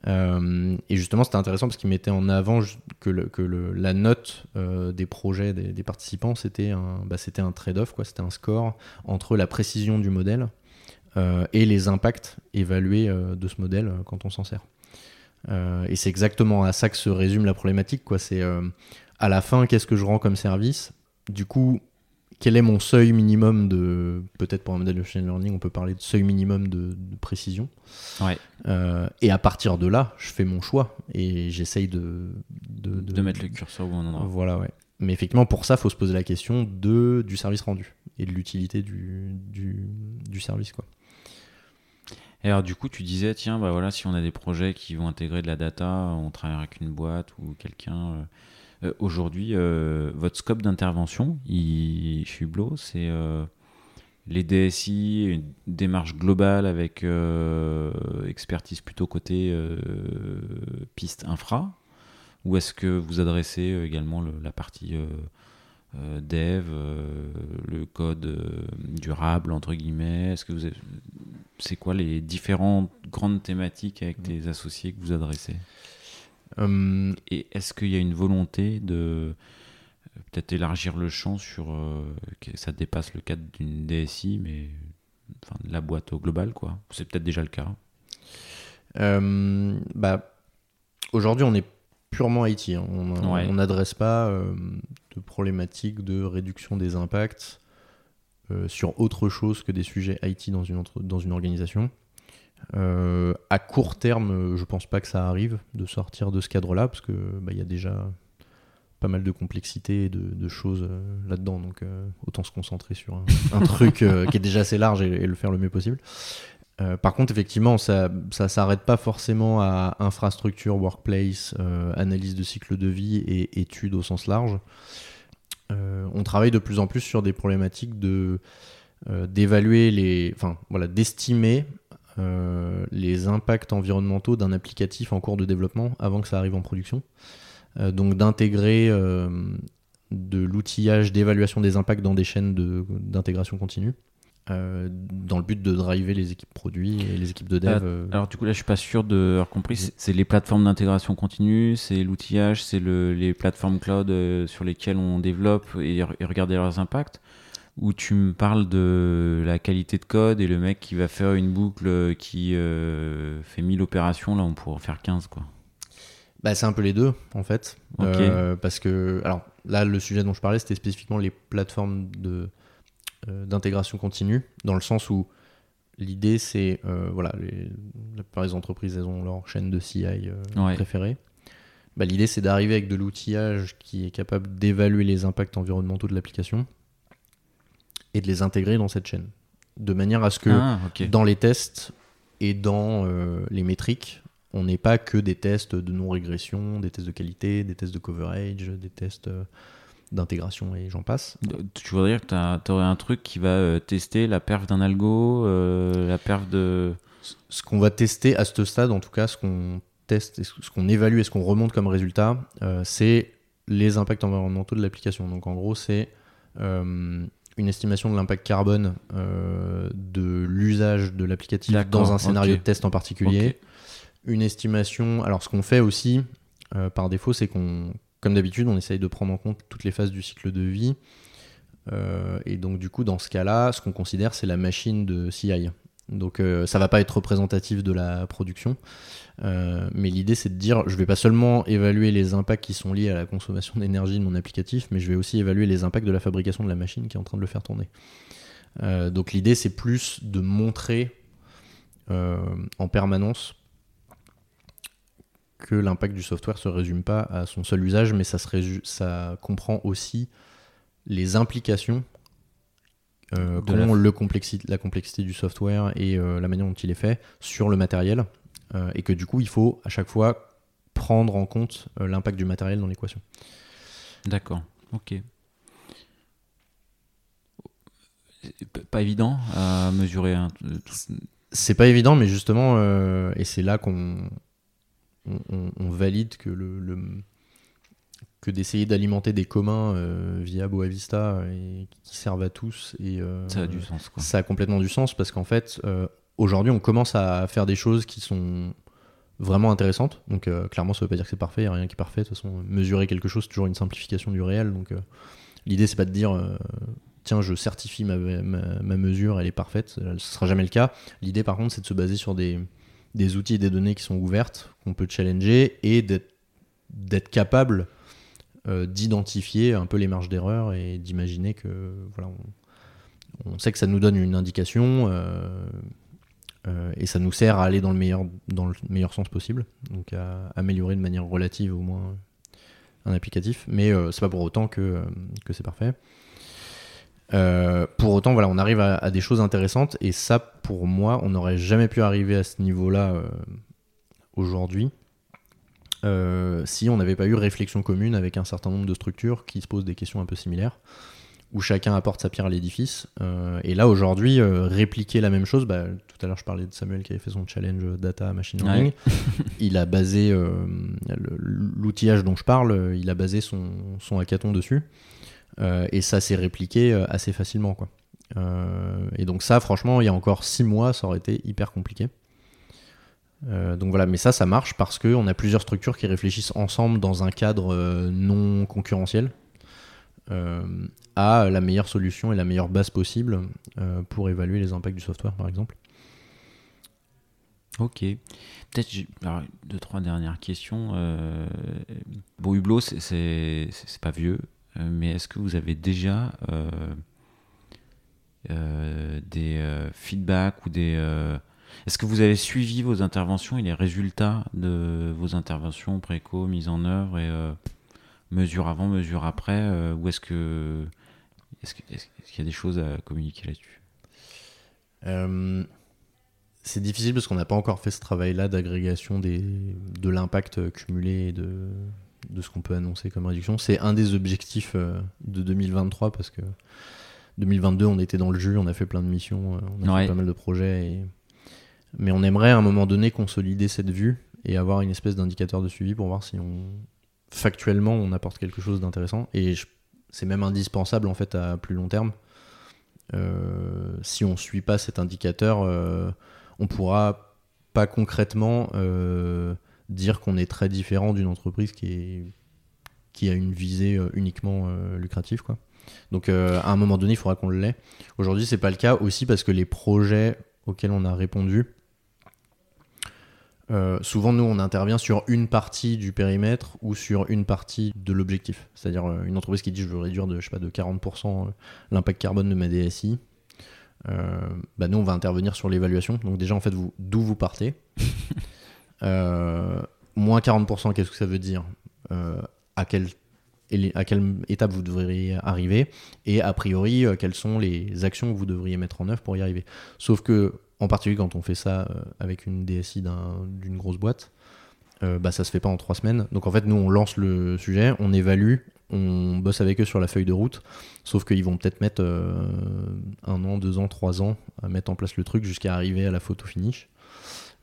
[0.06, 2.60] Et justement, c'était intéressant parce qu'il mettait en avant
[2.98, 7.94] que, la note des projets des, participants, c'était un, bah, un trade-off.
[8.02, 10.48] C'était un score entre la précision du modèle
[11.52, 14.64] et les impacts évalués euh, de ce modèle euh, quand on s'en sert.
[15.48, 18.04] Euh, et c'est exactement à ça que se résume la problématique.
[18.04, 18.18] Quoi.
[18.18, 18.62] C'est euh,
[19.18, 20.92] à la fin, qu'est-ce que je rends comme service?
[21.28, 21.80] Du coup,
[22.38, 24.22] quel est mon seuil minimum de.
[24.38, 27.16] Peut-être pour un modèle de machine learning, on peut parler de seuil minimum de, de
[27.20, 27.68] précision.
[28.20, 28.38] Ouais.
[28.66, 32.32] Euh, et à partir de là, je fais mon choix et j'essaye de,
[32.68, 34.70] de, de mettre le curseur où on en a Voilà, ouais.
[34.98, 38.26] Mais effectivement, pour ça, il faut se poser la question de, du service rendu et
[38.26, 39.88] de l'utilité du, du,
[40.28, 40.72] du service.
[40.72, 40.84] Quoi.
[42.44, 44.94] Et alors du coup, tu disais, tiens, bah voilà, si on a des projets qui
[44.96, 45.86] vont intégrer de la data,
[46.16, 47.94] on travaille avec une boîte ou quelqu'un.
[48.12, 48.24] euh,
[48.84, 53.10] euh, Aujourd'hui, euh, votre scope d'intervention, chez Hublot, c'est
[54.28, 57.04] les DSI, une démarche globale avec
[58.26, 59.54] expertise plutôt côté
[60.96, 61.78] piste infra,
[62.44, 64.96] ou est-ce que vous adressez également le- la partie
[65.96, 67.32] euh, dev, euh,
[67.68, 70.32] le code euh, durable entre guillemets.
[70.32, 70.76] Est-ce que vous avez-
[71.58, 75.56] c'est quoi les différentes grandes thématiques avec tes associés que vous adressez?
[76.58, 79.34] Hum, Et est-ce qu'il y a une volonté de
[80.30, 81.66] peut-être élargir le champ sur
[82.40, 84.68] que ça dépasse le cadre d'une DSI, mais
[85.44, 86.78] enfin, de la boîte au global, quoi?
[86.90, 87.74] C'est peut-être déjà le cas.
[88.98, 90.28] Euh, bah,
[91.12, 91.64] Aujourd'hui, on est
[92.12, 92.68] purement IT.
[92.68, 92.84] hein.
[92.90, 93.46] On Ouais.
[93.50, 94.54] on n'adresse pas euh,
[95.16, 97.60] de problématiques de réduction des impacts
[98.52, 101.90] euh, sur autre chose que des sujets IT dans une, entre- dans une organisation.
[102.76, 106.48] Euh, à court terme, euh, je pense pas que ça arrive de sortir de ce
[106.48, 108.08] cadre-là, parce que bah, il y a déjà
[109.00, 111.58] pas mal de complexité et de, de choses euh, là-dedans.
[111.58, 115.02] Donc euh, autant se concentrer sur un, un truc euh, qui est déjà assez large
[115.02, 115.98] et, et le faire le mieux possible.
[116.80, 122.42] Euh, par contre, effectivement, ça ça s'arrête pas forcément à infrastructure, workplace, euh, analyse de
[122.42, 124.58] cycle de vie et études au sens large.
[125.70, 128.40] Euh, on travaille de plus en plus sur des problématiques de
[129.26, 130.32] d'évaluer les,
[130.70, 131.66] voilà, d'estimer
[132.92, 137.02] les impacts environnementaux d'un applicatif en cours de développement avant que ça arrive en production.
[137.80, 143.92] Donc d'intégrer de l'outillage d'évaluation des impacts dans des chaînes d'intégration continue.
[144.50, 147.80] Euh, dans le but de driver les équipes produits et les équipes de dev.
[147.82, 149.76] euh, Alors du coup là je suis pas sûr de avoir compris.
[149.96, 154.96] C'est- les plateformes d'intégration continue, c'est l'outillage, c'est le, les plateformes cloud euh, sur lesquelles
[154.96, 157.20] on développe et, et regarder leurs impacts.
[157.78, 161.32] Où tu me parles de la qualité de code et le mec qui va faire
[161.32, 165.42] une boucle qui fait 1000 opérations, là on pourrait en faire 15 quoi.
[166.42, 167.78] Bah, c'est un peu les deux, en fait.
[167.98, 168.04] Ok.
[168.04, 172.48] Euh, parce que, alors là, le sujet dont je parlais, c'était spécifiquement les plateformes de,
[173.26, 175.26] d'intégration continue, dans le sens où
[175.98, 177.68] l'idée, c'est, euh, voilà, les,
[178.16, 180.74] la plupart des entreprises, elles ont leur chaîne de CI euh, Ouais.
[180.74, 181.16] préférée.
[181.96, 186.14] Bah, l'idée, c'est d'arriver avec de l'outillage qui est capable d'évaluer les impacts environnementaux de
[186.14, 186.66] l'application
[188.14, 189.28] et de les intégrer dans cette chaîne.
[189.78, 190.78] De manière à ce que Ah,
[191.10, 191.92] dans les tests
[192.40, 197.06] et dans euh, les métriques, on n'est pas que des tests de non-régression, des tests
[197.06, 199.44] de qualité, des tests de coverage, des tests euh,
[200.12, 201.38] d'intégration et j'en passe.
[201.74, 204.80] Tu voudrais dire que tu aurais un truc qui va euh, tester la perf d'un
[204.80, 206.94] algo, euh, la perf de.
[207.48, 210.88] ce qu'on va tester à ce stade, en tout cas, ce qu'on teste, ce qu'on
[210.88, 213.32] évalue et ce qu'on remonte comme résultat, euh, c'est
[213.68, 215.28] les impacts environnementaux de l'application.
[215.28, 216.08] Donc en gros, c'est
[216.60, 222.60] euh, une estimation de l'impact carbone euh, de l'usage de l'applicatif dans un scénario de
[222.60, 223.58] test en particulier.
[224.24, 225.22] Une estimation.
[225.22, 226.22] Alors ce qu'on fait aussi,
[226.76, 227.92] euh, par défaut, c'est qu'on,
[228.22, 230.94] comme d'habitude, on essaye de prendre en compte toutes les phases du cycle de vie.
[231.92, 235.28] Euh, et donc du coup, dans ce cas-là, ce qu'on considère, c'est la machine de
[235.28, 235.68] CI.
[236.08, 238.76] Donc euh, ça va pas être représentatif de la production,
[239.42, 242.92] Euh, mais l'idée c'est de dire, je vais pas seulement évaluer les impacts qui sont
[242.92, 246.06] liés à la consommation d'énergie de mon applicatif, mais je vais aussi évaluer les impacts
[246.06, 247.88] de la fabrication de la machine qui est en train de le faire tourner.
[248.82, 251.16] Euh, donc l'idée c'est plus de montrer
[252.78, 253.54] en permanence
[255.62, 258.80] que l'impact du software se résume pas à son seul usage, mais ça, se résu-
[258.84, 260.28] ça comprend aussi
[261.06, 262.04] les implications
[263.38, 267.68] euh, la- complexi- complexité du software et euh, la manière dont il est fait sur
[267.70, 268.24] le matériel,
[268.74, 270.48] euh, et que du coup il faut à chaque fois
[270.92, 273.20] prendre en compte euh, l'impact du matériel dans l'équation.
[274.26, 275.14] D'accord, ok.
[278.90, 280.48] Pas évident à mesurer euh,
[280.84, 281.14] tout-
[281.52, 282.78] C'est pas évident, mais justement,
[283.36, 284.28] et c'est là qu'on
[285.26, 287.22] on, on- on valide que le, le-
[288.40, 293.48] que d'essayer d'alimenter des communs euh, via Boavista et qui servent à tous et euh,
[293.48, 294.08] ça a du sens.
[294.08, 294.22] Quoi.
[294.22, 296.08] ça a complètement du sens parce qu'en fait euh,
[296.38, 298.74] aujourd'hui on commence à faire des choses qui sont
[299.38, 301.86] vraiment intéressantes donc euh, clairement ça veut pas dire que c'est parfait il a rien
[301.86, 304.72] qui est parfait de toute façon mesurer quelque chose c'est toujours une simplification du réel
[304.72, 304.98] donc euh,
[305.66, 306.56] l'idée c'est pas de dire euh,
[307.22, 308.42] tiens je certifie ma, ma,
[308.82, 310.92] ma mesure elle est parfaite Euh, ce sera jamais le cas
[311.22, 312.58] l'idée par contre c'est de se baser sur des,
[313.14, 317.88] des outils et des données qui sont ouvertes qu'on peut challenger et d'être capable
[318.68, 322.30] euh, d'identifier un peu les marges d'erreur et d'imaginer que voilà
[323.44, 325.66] on, sait que ça nous donne une indication euh,
[326.68, 330.94] euh, et ça nous sert à aller dans le meilleur, sens possible, donc à améliorer
[330.94, 332.16] de manière relative au moins
[333.04, 335.02] un applicatif, mais c'est pas pour autant que
[335.50, 335.94] c'est parfait.
[337.34, 341.20] Euh, pour autant, voilà, on arrive à, à des choses intéressantes et ça, pour moi,
[341.22, 343.22] on n'aurait jamais pu arriver à ce niveau-là euh,
[344.36, 344.90] aujourd'hui
[346.04, 349.60] euh, si on n'avait pas eu réflexion commune avec un certain nombre de structures qui
[349.60, 350.78] se posent des questions un peu similaires
[351.52, 353.06] où chacun apporte sa pierre à l'édifice.
[353.62, 357.02] Et là, aujourd'hui, répliquer la même chose, bah, tout à l'heure, je parlais de Samuel
[357.02, 358.92] qui avait fait son challenge data machine learning.
[359.60, 360.34] il a basé
[361.38, 363.68] l'outillage dont je parle, il a basé son,
[364.00, 364.80] son hackathon dessus.
[365.60, 367.74] Euh, et ça s'est répliqué euh, assez facilement.
[367.74, 367.88] Quoi.
[368.36, 371.72] Euh, et donc, ça, franchement, il y a encore six mois, ça aurait été hyper
[371.72, 372.08] compliqué.
[373.44, 377.24] Donc voilà, mais ça, ça marche parce qu'on a plusieurs structures qui réfléchissent ensemble dans
[377.24, 377.74] un cadre
[378.12, 379.32] non concurrentiel
[380.30, 383.40] à la meilleure solution et la meilleure base possible
[384.10, 385.76] pour évaluer les impacts du software, par exemple.
[387.80, 388.04] Ok.
[388.70, 388.94] Peut-être
[389.66, 390.92] deux, trois dernières questions.
[392.38, 394.38] Bon, Hublot, c'est- pas vieux,
[394.76, 396.70] mais est-ce que vous avez déjà euh,
[398.50, 400.94] euh, des euh, feedbacks ou des.
[400.96, 401.38] euh,
[401.86, 406.68] est-ce que vous avez suivi vos interventions et les résultats de vos interventions, préco, mise
[406.68, 407.52] en œuvre et euh,
[408.30, 410.86] mesure avant, mesure après euh, Ou est-ce que.
[411.62, 413.80] Est-ce qu'il y a des choses à communiquer là-dessus?
[415.06, 415.64] Euh,
[416.64, 421.32] c'est difficile parce qu'on n'a pas encore fait ce travail-là d'agrégation de l'impact cumulé et
[421.32, 421.70] de,
[422.30, 423.58] de ce qu'on peut annoncer comme réduction.
[423.58, 426.40] C'est un des objectifs euh, de 2023 parce que
[427.38, 429.94] 2022, on était dans le jus, on a fait plein de missions, euh, on a
[429.94, 430.02] Ouais.
[430.02, 430.86] fait pas mal de projets.
[430.86, 431.04] et-
[431.98, 435.60] Mais on aimerait à un moment donné consolider cette vue et avoir une espèce d'indicateur
[435.62, 436.64] de suivi pour voir si on
[437.30, 439.28] factuellement on apporte quelque chose d'intéressant.
[439.34, 439.66] Et je-
[440.10, 442.12] c'est même indispensable en fait à plus long terme.
[443.14, 446.10] Euh, si on suit pas cet indicateur, euh,
[446.58, 447.34] on pourra
[447.74, 449.54] pas concrètement euh,
[449.92, 452.32] dire qu'on est très différent d'une entreprise qui, est,
[453.12, 455.42] qui a une visée euh, uniquement euh, lucrative.
[455.42, 455.58] Quoi.
[456.10, 457.76] Donc euh, à un moment donné, il faudra qu'on l'ait.
[458.18, 461.74] Aujourd'hui, c'est pas le cas aussi parce que les projets auxquels on a répondu,
[464.02, 468.68] souvent nous on intervient sur une partie du périmètre ou sur une partie de l'objectif.
[468.74, 471.50] C'est-à-dire une entreprise qui dit je veux réduire de, je sais pas, de 40%
[471.90, 473.18] l'impact carbone de ma DSI.
[474.04, 476.20] Bah nous on va intervenir sur l'évaluation.
[476.22, 477.72] Donc déjà en fait vous d'où vous partez.
[479.02, 479.80] Euh,
[480.16, 481.64] moins 40%, qu'est-ce que ça veut dire
[482.10, 482.40] Euh,
[482.76, 483.06] à, quelle,
[484.48, 485.90] étape vous devriez arriver
[486.26, 489.36] Et a priori, euh, quelles sont les actions que vous devriez mettre en œuvre pour
[489.36, 489.64] y arriver
[489.98, 491.88] Sauf que, en particulier quand on fait ça
[492.20, 494.30] avec une DSI d'un- d'une grosse boîte,
[495.02, 496.26] euh, bah, ça se fait pas en trois semaines.
[496.32, 498.56] Donc en fait, nous on lance le sujet, on évalue,
[498.90, 500.62] on bosse avec eux sur la feuille de route,
[501.02, 502.02] sauf qu'ils vont peut-être mettre
[503.26, 506.10] un an, deux ans, trois ans à mettre en place le truc jusqu'à arriver à
[506.10, 506.88] la photo finish.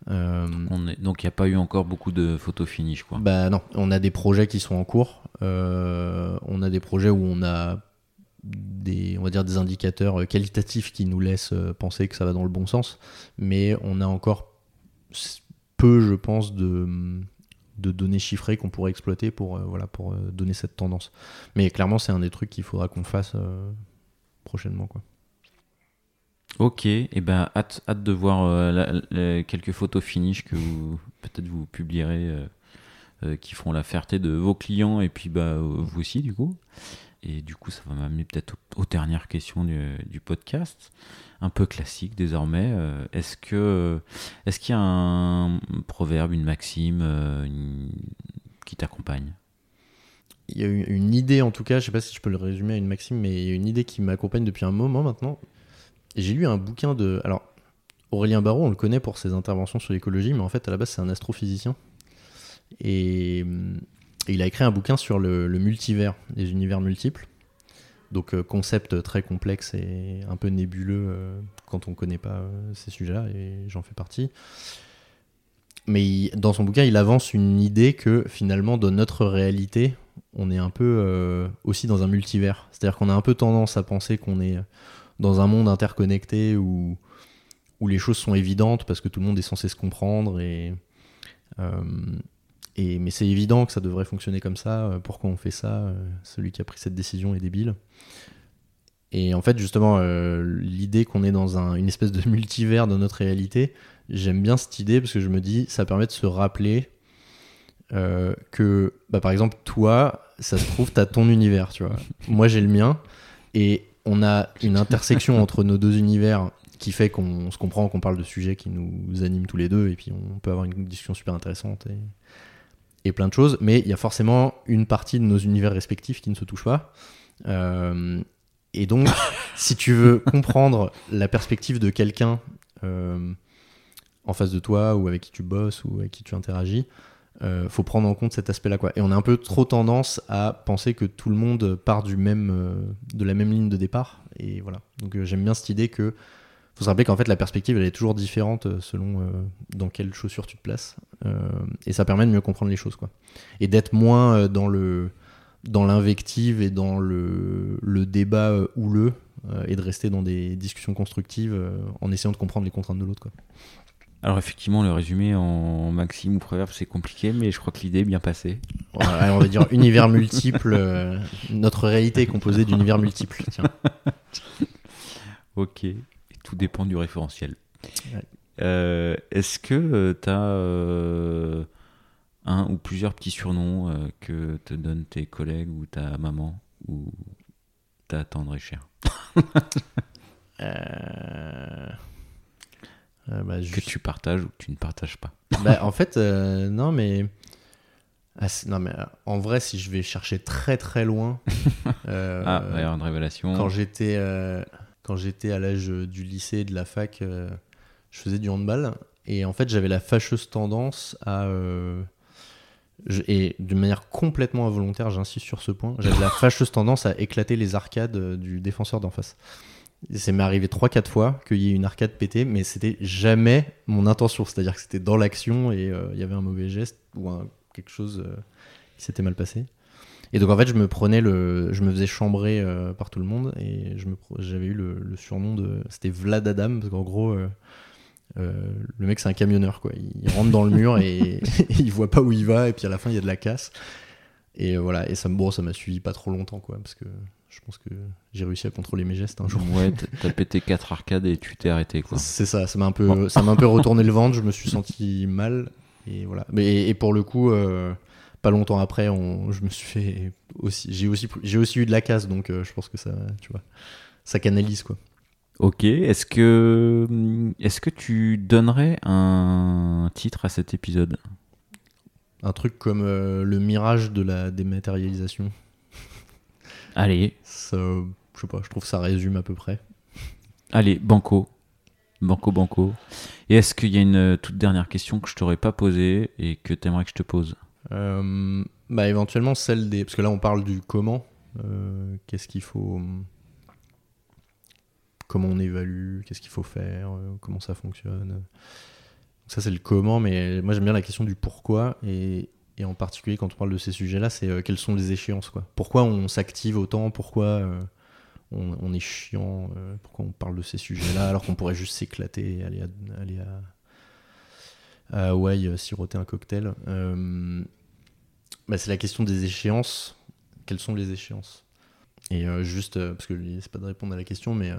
[0.10, 1.00] Euh, On est...
[1.00, 3.20] Donc il n'y a pas eu encore beaucoup de photos finish, quoi.
[3.20, 5.24] bah non, on a des projets qui sont en cours.
[5.42, 7.80] Euh, on a des projets où on a
[8.44, 12.34] des, on va dire des indicateurs qualitatifs qui nous laissent euh, penser que ça va
[12.34, 13.00] dans le bon sens,
[13.38, 14.54] mais on a encore
[15.78, 16.88] peu, je pense, de,
[17.78, 21.12] de données chiffrées qu'on pourrait exploiter pour, euh, voilà, pour donner cette tendance.
[21.56, 23.34] Mais clairement, c'est un des trucs qu'il faudra qu'on fasse
[24.44, 24.88] prochainement.
[24.88, 25.02] Quoi.
[26.60, 31.66] Ok, et ben hâte, hâte de voir euh, quelques photos finish que vous peut-être vous
[31.66, 32.48] publierez euh,
[33.24, 36.58] euh, qui feront la fierté de vos clients et puis bah vous aussi du coup.
[37.24, 40.92] Et du coup, ça va m'amener peut-être aux, dernières questions du, du podcast,
[41.42, 42.74] un peu classique désormais.
[43.12, 44.00] Est-ce que
[44.46, 47.90] est-ce qu'il y a un proverbe, une maxime
[48.66, 49.34] qui t'accompagne?
[50.48, 52.38] Il y a une idée, en tout cas, je sais pas si je peux le
[52.38, 55.04] résumer à une maxime, mais il y a une idée qui m'accompagne depuis un moment
[55.04, 55.40] maintenant.
[56.16, 57.22] J'ai lu un bouquin de.
[57.24, 57.44] Alors,
[58.12, 60.78] Aurélien Barraud, on le connaît pour ses interventions sur l'écologie, mais en fait, à la
[60.78, 61.76] base, c'est un astrophysicien.
[62.82, 63.46] Et,
[64.28, 67.28] il a écrit un bouquin sur le, multivers, les univers multiples.
[68.12, 72.74] Donc, euh, concept très complexe et un peu nébuleux euh, quand on connaît pas euh,
[72.74, 74.32] ces sujets-là, et j'en fais partie.
[75.86, 79.96] Mais dans son bouquin, il avance une idée que finalement, dans notre réalité,
[80.34, 82.68] on est un peu aussi dans un multivers.
[82.72, 84.60] C'est-à-dire qu'on a un peu tendance à penser qu'on est
[85.20, 86.98] dans un monde interconnecté où,
[87.80, 90.40] où les choses sont évidentes parce que tout le monde est censé se comprendre.
[90.40, 90.74] Et,
[91.60, 91.72] euh,
[92.76, 94.86] et, mais c'est évident que ça devrait fonctionner comme ça.
[94.88, 97.76] Euh, Pourquoi on fait ça Euh, Celui qui a pris cette décision est débile.
[99.12, 100.00] Et en fait, justement,
[100.62, 103.74] l'idée qu'on est dans un- une espèce de multivers de notre réalité,
[104.08, 106.90] j'aime bien cette idée parce que je me dis, ça permet de se rappeler
[108.52, 111.96] que, bah, par exemple, toi, ça se trouve, t'as ton univers, tu vois.
[112.28, 113.00] Moi, j'ai le mien.
[113.56, 118.00] Et on a une intersection entre nos deux univers qui fait qu'on se comprend, qu'on
[118.00, 119.90] parle de sujets qui nous animent tous les deux.
[119.90, 121.98] Et puis, on peut avoir une discussion super intéressante et,
[123.06, 123.58] et plein de choses.
[123.60, 126.64] Mais il y a forcément une partie de nos univers respectifs qui ne se touche
[126.64, 126.94] pas.
[127.48, 128.22] Euh,
[128.74, 129.08] et donc,
[129.56, 132.40] si tu veux comprendre la perspective de quelqu'un
[132.84, 133.34] euh,
[134.26, 136.86] en face de toi ou avec qui tu bosses ou avec qui tu interagis,
[137.42, 138.78] euh, faut prendre en compte cet aspect-là.
[138.96, 142.18] Et on a un peu trop tendance à penser que tout le monde part du
[142.18, 142.74] même, euh,
[143.14, 144.22] de la même ligne de départ.
[144.38, 144.82] Et voilà.
[145.00, 146.14] Donc euh, j'aime bien cette idée que
[146.76, 149.30] faut se rappeler qu'en fait la perspective elle est toujours différente euh, selon
[149.76, 150.96] dans quelle chaussure tu te places.
[151.86, 152.96] Et ça permet de mieux comprendre les choses.
[152.96, 153.10] Quoi.
[153.60, 155.12] Et d'être moins dans le
[155.66, 159.12] dans l'invective et dans le, le débat houleux
[159.68, 161.54] et de rester dans des discussions constructives
[162.00, 163.20] en essayant de comprendre les contraintes de l'autre.
[163.22, 163.32] quoi.
[164.22, 168.00] Alors effectivement, le résumé en maxime ou proverbe, c'est compliqué, mais je crois que l'idée
[168.00, 168.60] est bien passée.
[168.94, 170.74] Voilà, on va dire univers multiple.
[170.74, 171.18] euh,
[171.50, 173.44] notre réalité est composée d'univers multiples.
[173.50, 173.64] Tiens.
[175.56, 175.98] Ok, et
[176.44, 177.56] tout dépend du référentiel.
[178.14, 178.24] Ouais.
[178.62, 181.60] Euh, Est-ce que tu as
[182.50, 187.12] un ou plusieurs petits surnoms euh, que te donnent tes collègues ou ta maman ou
[188.08, 188.88] ta tendre et chère?
[193.32, 195.32] Euh, bah, Que tu partages ou que tu ne partages pas
[195.64, 197.26] bah, en fait, euh, non, mais.
[198.42, 201.40] Ah, non, mais euh, en vrai, si je vais chercher très très loin.
[202.08, 203.54] euh, Ah, il y avoir une révélation.
[203.56, 204.18] quand j'étais
[205.04, 208.94] quand j'étais à l'âge du lycée et de la fac, je faisais du handball
[209.26, 211.48] et en fait j'avais la fâcheuse tendance à
[213.08, 217.18] je- et d'une manière complètement involontaire, j'insiste sur ce point, j'avais la fâcheuse tendance à
[217.18, 219.36] éclater les arcades du défenseur d'en face.
[220.14, 224.08] Ça m'est arrivé 3-4 fois qu'il y ait une arcade pétée, mais c'était jamais mon
[224.08, 224.46] intention.
[224.46, 227.30] C'est-à-dire que c'était dans l'action et euh, il y avait un mauvais geste ou
[227.74, 228.36] quelque chose euh,
[228.98, 229.66] qui s'était mal passé.
[230.32, 233.20] Et donc en fait, je me prenais le, je me faisais chambrer euh, par tout
[233.20, 233.98] le monde et
[234.38, 237.36] j'avais eu le, surnom de, c'était Vlad Adam parce qu'en gros,
[238.36, 238.52] le
[239.00, 239.92] mec c'est un camionneur quoi.
[240.24, 241.42] Il rentre dans le mur et, et
[241.80, 243.28] il voit pas où il va et puis à la fin il y a de
[243.28, 243.72] la casse.
[244.60, 246.94] Et euh, voilà, et ça me, bon, ça m'a suivi pas trop longtemps quoi parce
[246.94, 247.06] que
[247.48, 247.90] je pense que
[248.34, 249.62] j'ai réussi à contrôler mes gestes un jour.
[249.74, 249.92] Ouais,
[250.22, 252.18] t'as pété quatre arcades et tu t'es arrêté quoi.
[252.18, 254.36] C'est ça, ça m'a un peu, ça m'a un peu retourné le ventre.
[254.36, 255.72] Je me suis senti mal
[256.06, 256.46] et voilà.
[256.52, 257.94] Mais et pour le coup, euh,
[258.42, 261.92] pas longtemps après, on, je me suis fait aussi, j'ai aussi, j'ai aussi eu de
[261.92, 263.62] la casse, donc euh, je pense que ça, tu vois,
[264.26, 264.98] ça canalise quoi.
[265.60, 267.06] Ok, est-ce que,
[267.60, 271.18] est-ce que tu donnerais un titre à cet épisode?
[272.44, 275.52] Un truc comme euh, le mirage de la dématérialisation.
[276.96, 279.80] Allez, Ça, je sais pas, je trouve que ça résume à peu près.
[280.72, 281.48] allez, banco.
[282.22, 282.94] Banco, banco.
[283.50, 286.32] Et est-ce qu'il y a une euh, toute dernière question que je t'aurais pas posée
[286.38, 287.56] et que t'aimerais que je te pose?
[287.92, 291.26] Euh, bah éventuellement celle des, parce que là on parle du comment.
[291.64, 293.02] Euh, qu'est-ce qu'il faut,
[295.28, 298.44] comment on évalue, qu'est-ce qu'il faut faire, comment ça fonctionne.
[299.50, 301.98] Ça, c'est le comment, mais moi, j'aime bien la question du pourquoi.
[302.06, 302.50] Et,
[302.84, 305.50] en particulier, quand on parle de ces sujets-là, c'est euh, quelles sont les échéances.
[305.50, 305.68] Quoi.
[305.76, 307.10] Pourquoi on s'active autant?
[307.10, 307.82] Pourquoi euh,
[308.52, 312.64] on, est chiant euh, Pourquoi on parle de ces sujets-là alors qu'on pourrait juste s'éclater
[312.64, 313.40] aller à, aller
[315.12, 316.74] Hawaï siroter un cocktail?
[318.68, 320.16] Bah, C'est la question des échéances.
[320.68, 321.66] Quelles sont les échéances?
[322.30, 324.72] Et juste, parce que c'est pas de répondre à la question, mais.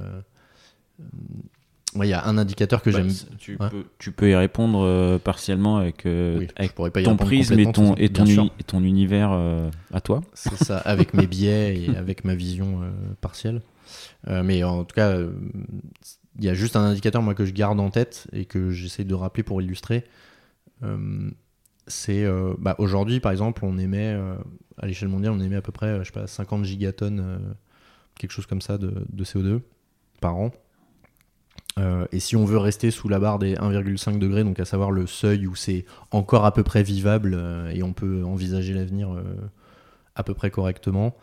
[1.97, 3.11] Ouais, il y a un indicateur que Bah, j'aime.
[3.38, 3.68] tu, Ouais.
[3.70, 7.70] peux, tu peux y répondre euh, partiellement avec, euh, Oui, avec pas ton prisme et
[7.72, 8.43] ton, et ton, bien sûr.
[8.45, 10.20] uni- et ton univers euh, à toi.
[10.34, 12.80] C'est ça, avec mes biais et avec ma vision
[13.20, 13.62] partielle.
[14.28, 15.18] Mais en tout cas,
[16.38, 19.05] il y a juste un indicateur moi que je garde en tête et que j'essaie
[19.05, 20.05] de rappeler pour illustrer.
[21.86, 22.24] C'est
[22.59, 24.16] bah, aujourd'hui, par exemple, on émet
[24.78, 27.41] à l'échelle mondiale, on émet à peu près, je sais pas, 50 gigatonnes,
[28.18, 29.61] quelque chose comme ça, de, de CO2
[30.20, 30.53] par an.
[31.78, 34.90] Euh, et si on veut rester sous la barre des 1,5 degrés, donc à savoir
[34.90, 39.12] le seuil où c'est encore à peu près vivable euh, et on peut envisager l'avenir
[39.12, 39.22] euh,
[40.14, 41.14] à peu près correctement,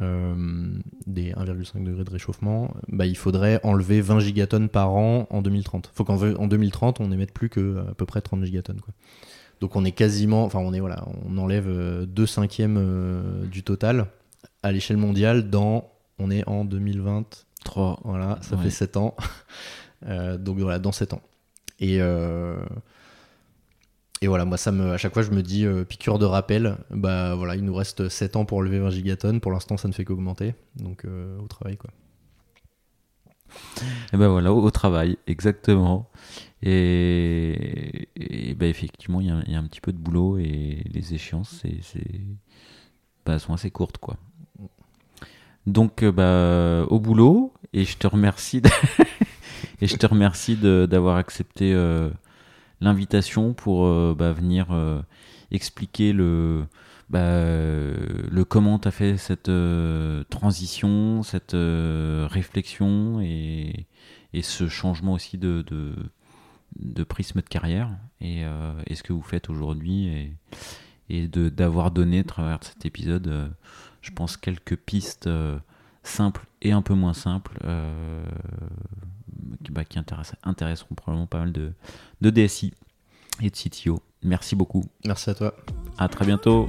[0.00, 5.92] des 1,5 degrés de réchauffement, bah, il faudrait enlever 20 gigatonnes par an en 2030.
[5.94, 8.80] faut qu'en en 2030, on n'émette plus que à peu près 30 gigatonnes.
[9.60, 14.06] Donc on est quasiment, enfin on est voilà, on enlève 2 cinquièmes du total
[14.64, 18.00] à l'échelle mondiale dans, on est en 2020, 3.
[18.04, 18.64] voilà, ça Ouais.
[18.64, 19.16] fait 7 ans.
[20.06, 21.22] Euh, donc voilà, dans 7 ans.
[21.80, 22.56] Et, euh,
[24.20, 26.76] et voilà, moi, ça me, à chaque fois, je me dis, euh, piqûre de rappel,
[26.90, 29.40] bah voilà, il nous reste 7 ans pour lever 20 gigatonnes.
[29.40, 30.54] Pour l'instant, ça ne fait qu'augmenter.
[30.76, 31.90] Donc au travail, quoi.
[34.12, 36.10] Et ben voilà, au, au travail, exactement.
[36.62, 40.38] Et, et ben effectivement, il y, a- il y a un petit peu de boulot
[40.38, 42.00] et les échéances, c'est,
[43.24, 44.16] bah, sont assez courtes, quoi.
[45.66, 48.60] Donc, euh, bah, au boulot, et je te remercie,
[49.80, 52.10] et je te remercie d'avoir accepté euh,
[52.80, 54.66] l'invitation pour euh, bah, venir
[55.50, 56.66] expliquer le,
[57.08, 59.50] bah, le comment tu as fait cette
[60.28, 63.86] transition, cette réflexion et,
[64.42, 65.64] ce changement aussi de,
[67.08, 67.90] prisme de carrière.
[68.20, 68.44] Et,
[68.94, 70.36] ce que vous faites aujourd'hui et,
[71.08, 73.54] et d'avoir donné à travers cet épisode,
[74.04, 75.58] je pense, quelques pistes euh,
[76.02, 78.24] simples et un peu moins simples euh,
[79.64, 81.72] qui, bah, qui intéresseront probablement pas mal de,
[82.20, 82.74] de DSI
[83.40, 84.00] et de CTO.
[84.22, 84.84] Merci beaucoup.
[85.04, 85.56] Merci à toi.
[85.96, 86.68] À très bientôt.